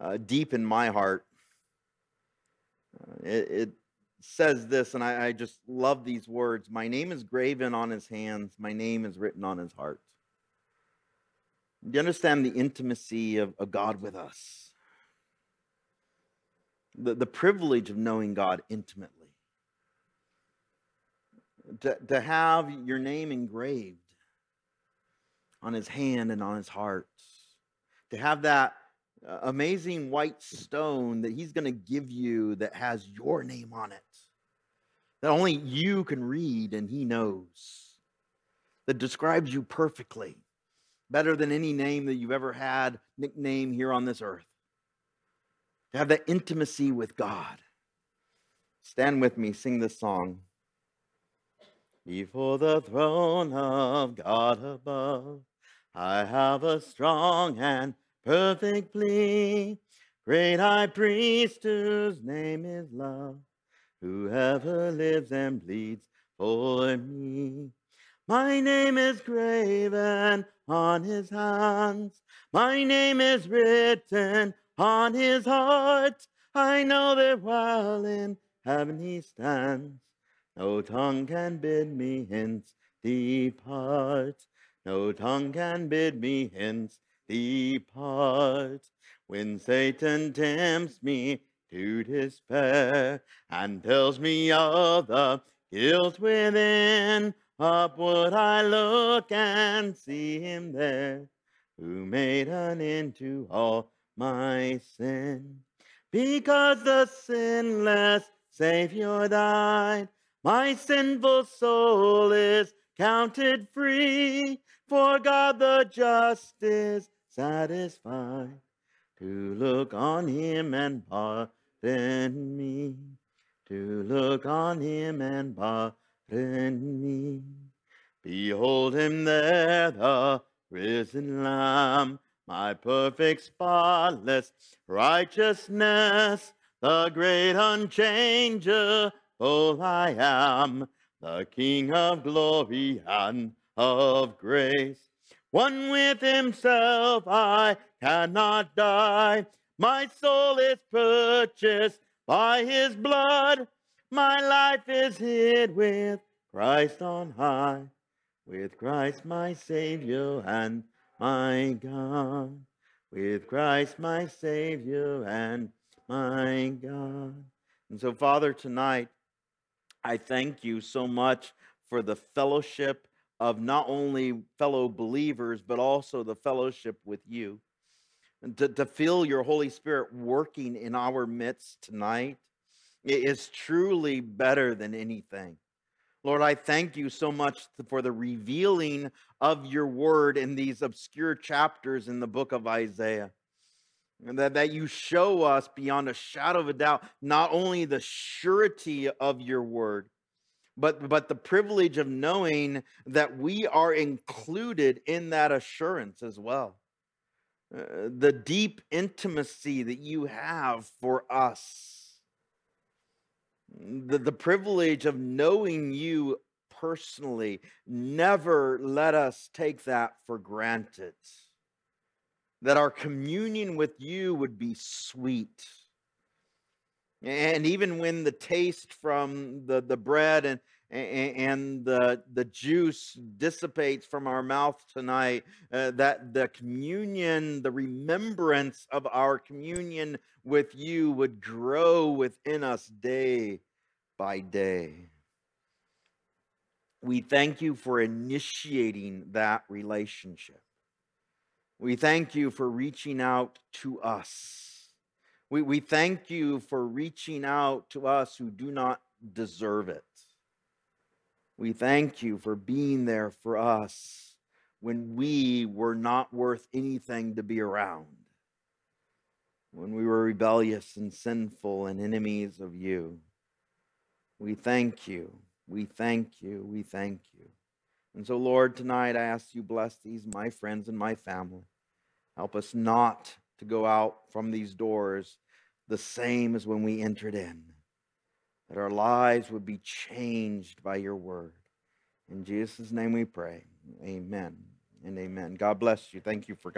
[0.00, 1.26] uh, deep in my heart.
[3.00, 3.72] Uh, it, it
[4.20, 8.08] says this, and I, I, just love these words My name is graven on his
[8.08, 10.00] hands, my name is written on his heart.
[11.84, 14.65] Do you understand the intimacy of, of God with us?
[16.98, 19.10] The, the privilege of knowing God intimately.
[21.80, 23.98] To, to have your name engraved
[25.62, 27.08] on his hand and on his heart.
[28.10, 28.74] To have that
[29.26, 33.92] uh, amazing white stone that he's going to give you that has your name on
[33.92, 34.00] it
[35.22, 37.98] that only you can read and he knows,
[38.86, 40.36] that describes you perfectly,
[41.10, 44.46] better than any name that you've ever had, nickname here on this earth.
[45.92, 47.58] To have that intimacy with God.
[48.82, 50.40] Stand with me, sing this song.
[52.06, 55.40] Before the throne of God above,
[55.94, 59.78] I have a strong and perfect plea.
[60.24, 63.36] Great high priest whose name is love
[64.00, 66.04] whoever lives and bleeds
[66.38, 67.70] for me.
[68.28, 72.22] My name is graven on his hands.
[72.52, 76.26] My name is written on his heart.
[76.54, 80.00] I know that while in heaven he stands,
[80.56, 82.74] no tongue can bid me hence
[83.04, 84.46] depart.
[84.84, 86.98] No tongue can bid me hence
[87.28, 88.82] depart.
[89.26, 97.34] When Satan tempts me to despair and tells me of the guilt within.
[97.58, 101.26] Upward I look and see him there
[101.78, 105.60] who made an end to all my sin.
[106.10, 110.08] Because the sinless Savior died,
[110.42, 114.60] my sinful soul is counted free.
[114.88, 118.60] For God the just is satisfied
[119.18, 122.94] to look on him and pardon me,
[123.68, 127.42] to look on him and pardon me.
[128.22, 134.52] Behold him there, the risen Lamb, my perfect, spotless
[134.86, 139.12] righteousness, the great unchangeable
[139.82, 140.88] I am,
[141.20, 145.00] the King of glory and of grace.
[145.50, 149.46] One with himself I cannot die,
[149.78, 153.66] my soul is purchased by his blood.
[154.10, 156.20] My life is hid with
[156.52, 157.82] Christ on high,
[158.46, 160.84] with Christ my Savior and
[161.18, 162.58] my God,
[163.10, 165.70] with Christ my Savior and
[166.08, 167.44] my God.
[167.90, 169.08] And so, Father, tonight,
[170.04, 171.52] I thank you so much
[171.88, 173.06] for the fellowship
[173.40, 177.60] of not only fellow believers, but also the fellowship with you.
[178.42, 182.36] And to, to feel your Holy Spirit working in our midst tonight
[183.04, 185.56] is truly better than anything.
[186.26, 191.36] Lord, I thank you so much for the revealing of your word in these obscure
[191.36, 193.30] chapters in the book of Isaiah.
[194.26, 198.00] And that, that you show us beyond a shadow of a doubt not only the
[198.00, 200.08] surety of your word,
[200.76, 206.74] but, but the privilege of knowing that we are included in that assurance as well.
[207.72, 211.95] Uh, the deep intimacy that you have for us,
[213.76, 216.40] the, the privilege of knowing you
[216.70, 221.14] personally, never let us take that for granted.
[222.62, 225.64] That our communion with you would be sweet
[227.22, 234.06] and even when the taste from the, the bread and, and the, the juice dissipates
[234.06, 241.10] from our mouth tonight, uh, that the communion, the remembrance of our communion with you
[241.12, 243.60] would grow within us day
[244.18, 245.08] by day.
[247.02, 250.60] We thank you for initiating that relationship.
[251.78, 254.92] We thank you for reaching out to us.
[255.50, 259.00] We, we thank you for reaching out to us who do not
[259.32, 260.02] deserve it.
[261.58, 264.34] We thank you for being there for us
[264.80, 268.06] when we were not worth anything to be around,
[269.72, 273.18] when we were rebellious and sinful and enemies of you.
[274.38, 275.32] We thank you.
[275.68, 276.66] We thank you.
[276.70, 277.48] We thank you.
[278.14, 281.64] And so, Lord, tonight I ask you bless these, my friends and my family.
[282.36, 285.38] Help us not to go out from these doors
[285.88, 287.62] the same as when we entered in.
[288.68, 291.52] That our lives would be changed by your word.
[292.30, 293.64] In Jesus' name we pray.
[294.02, 294.56] Amen
[295.04, 295.54] and amen.
[295.54, 296.20] God bless you.
[296.20, 296.72] Thank you for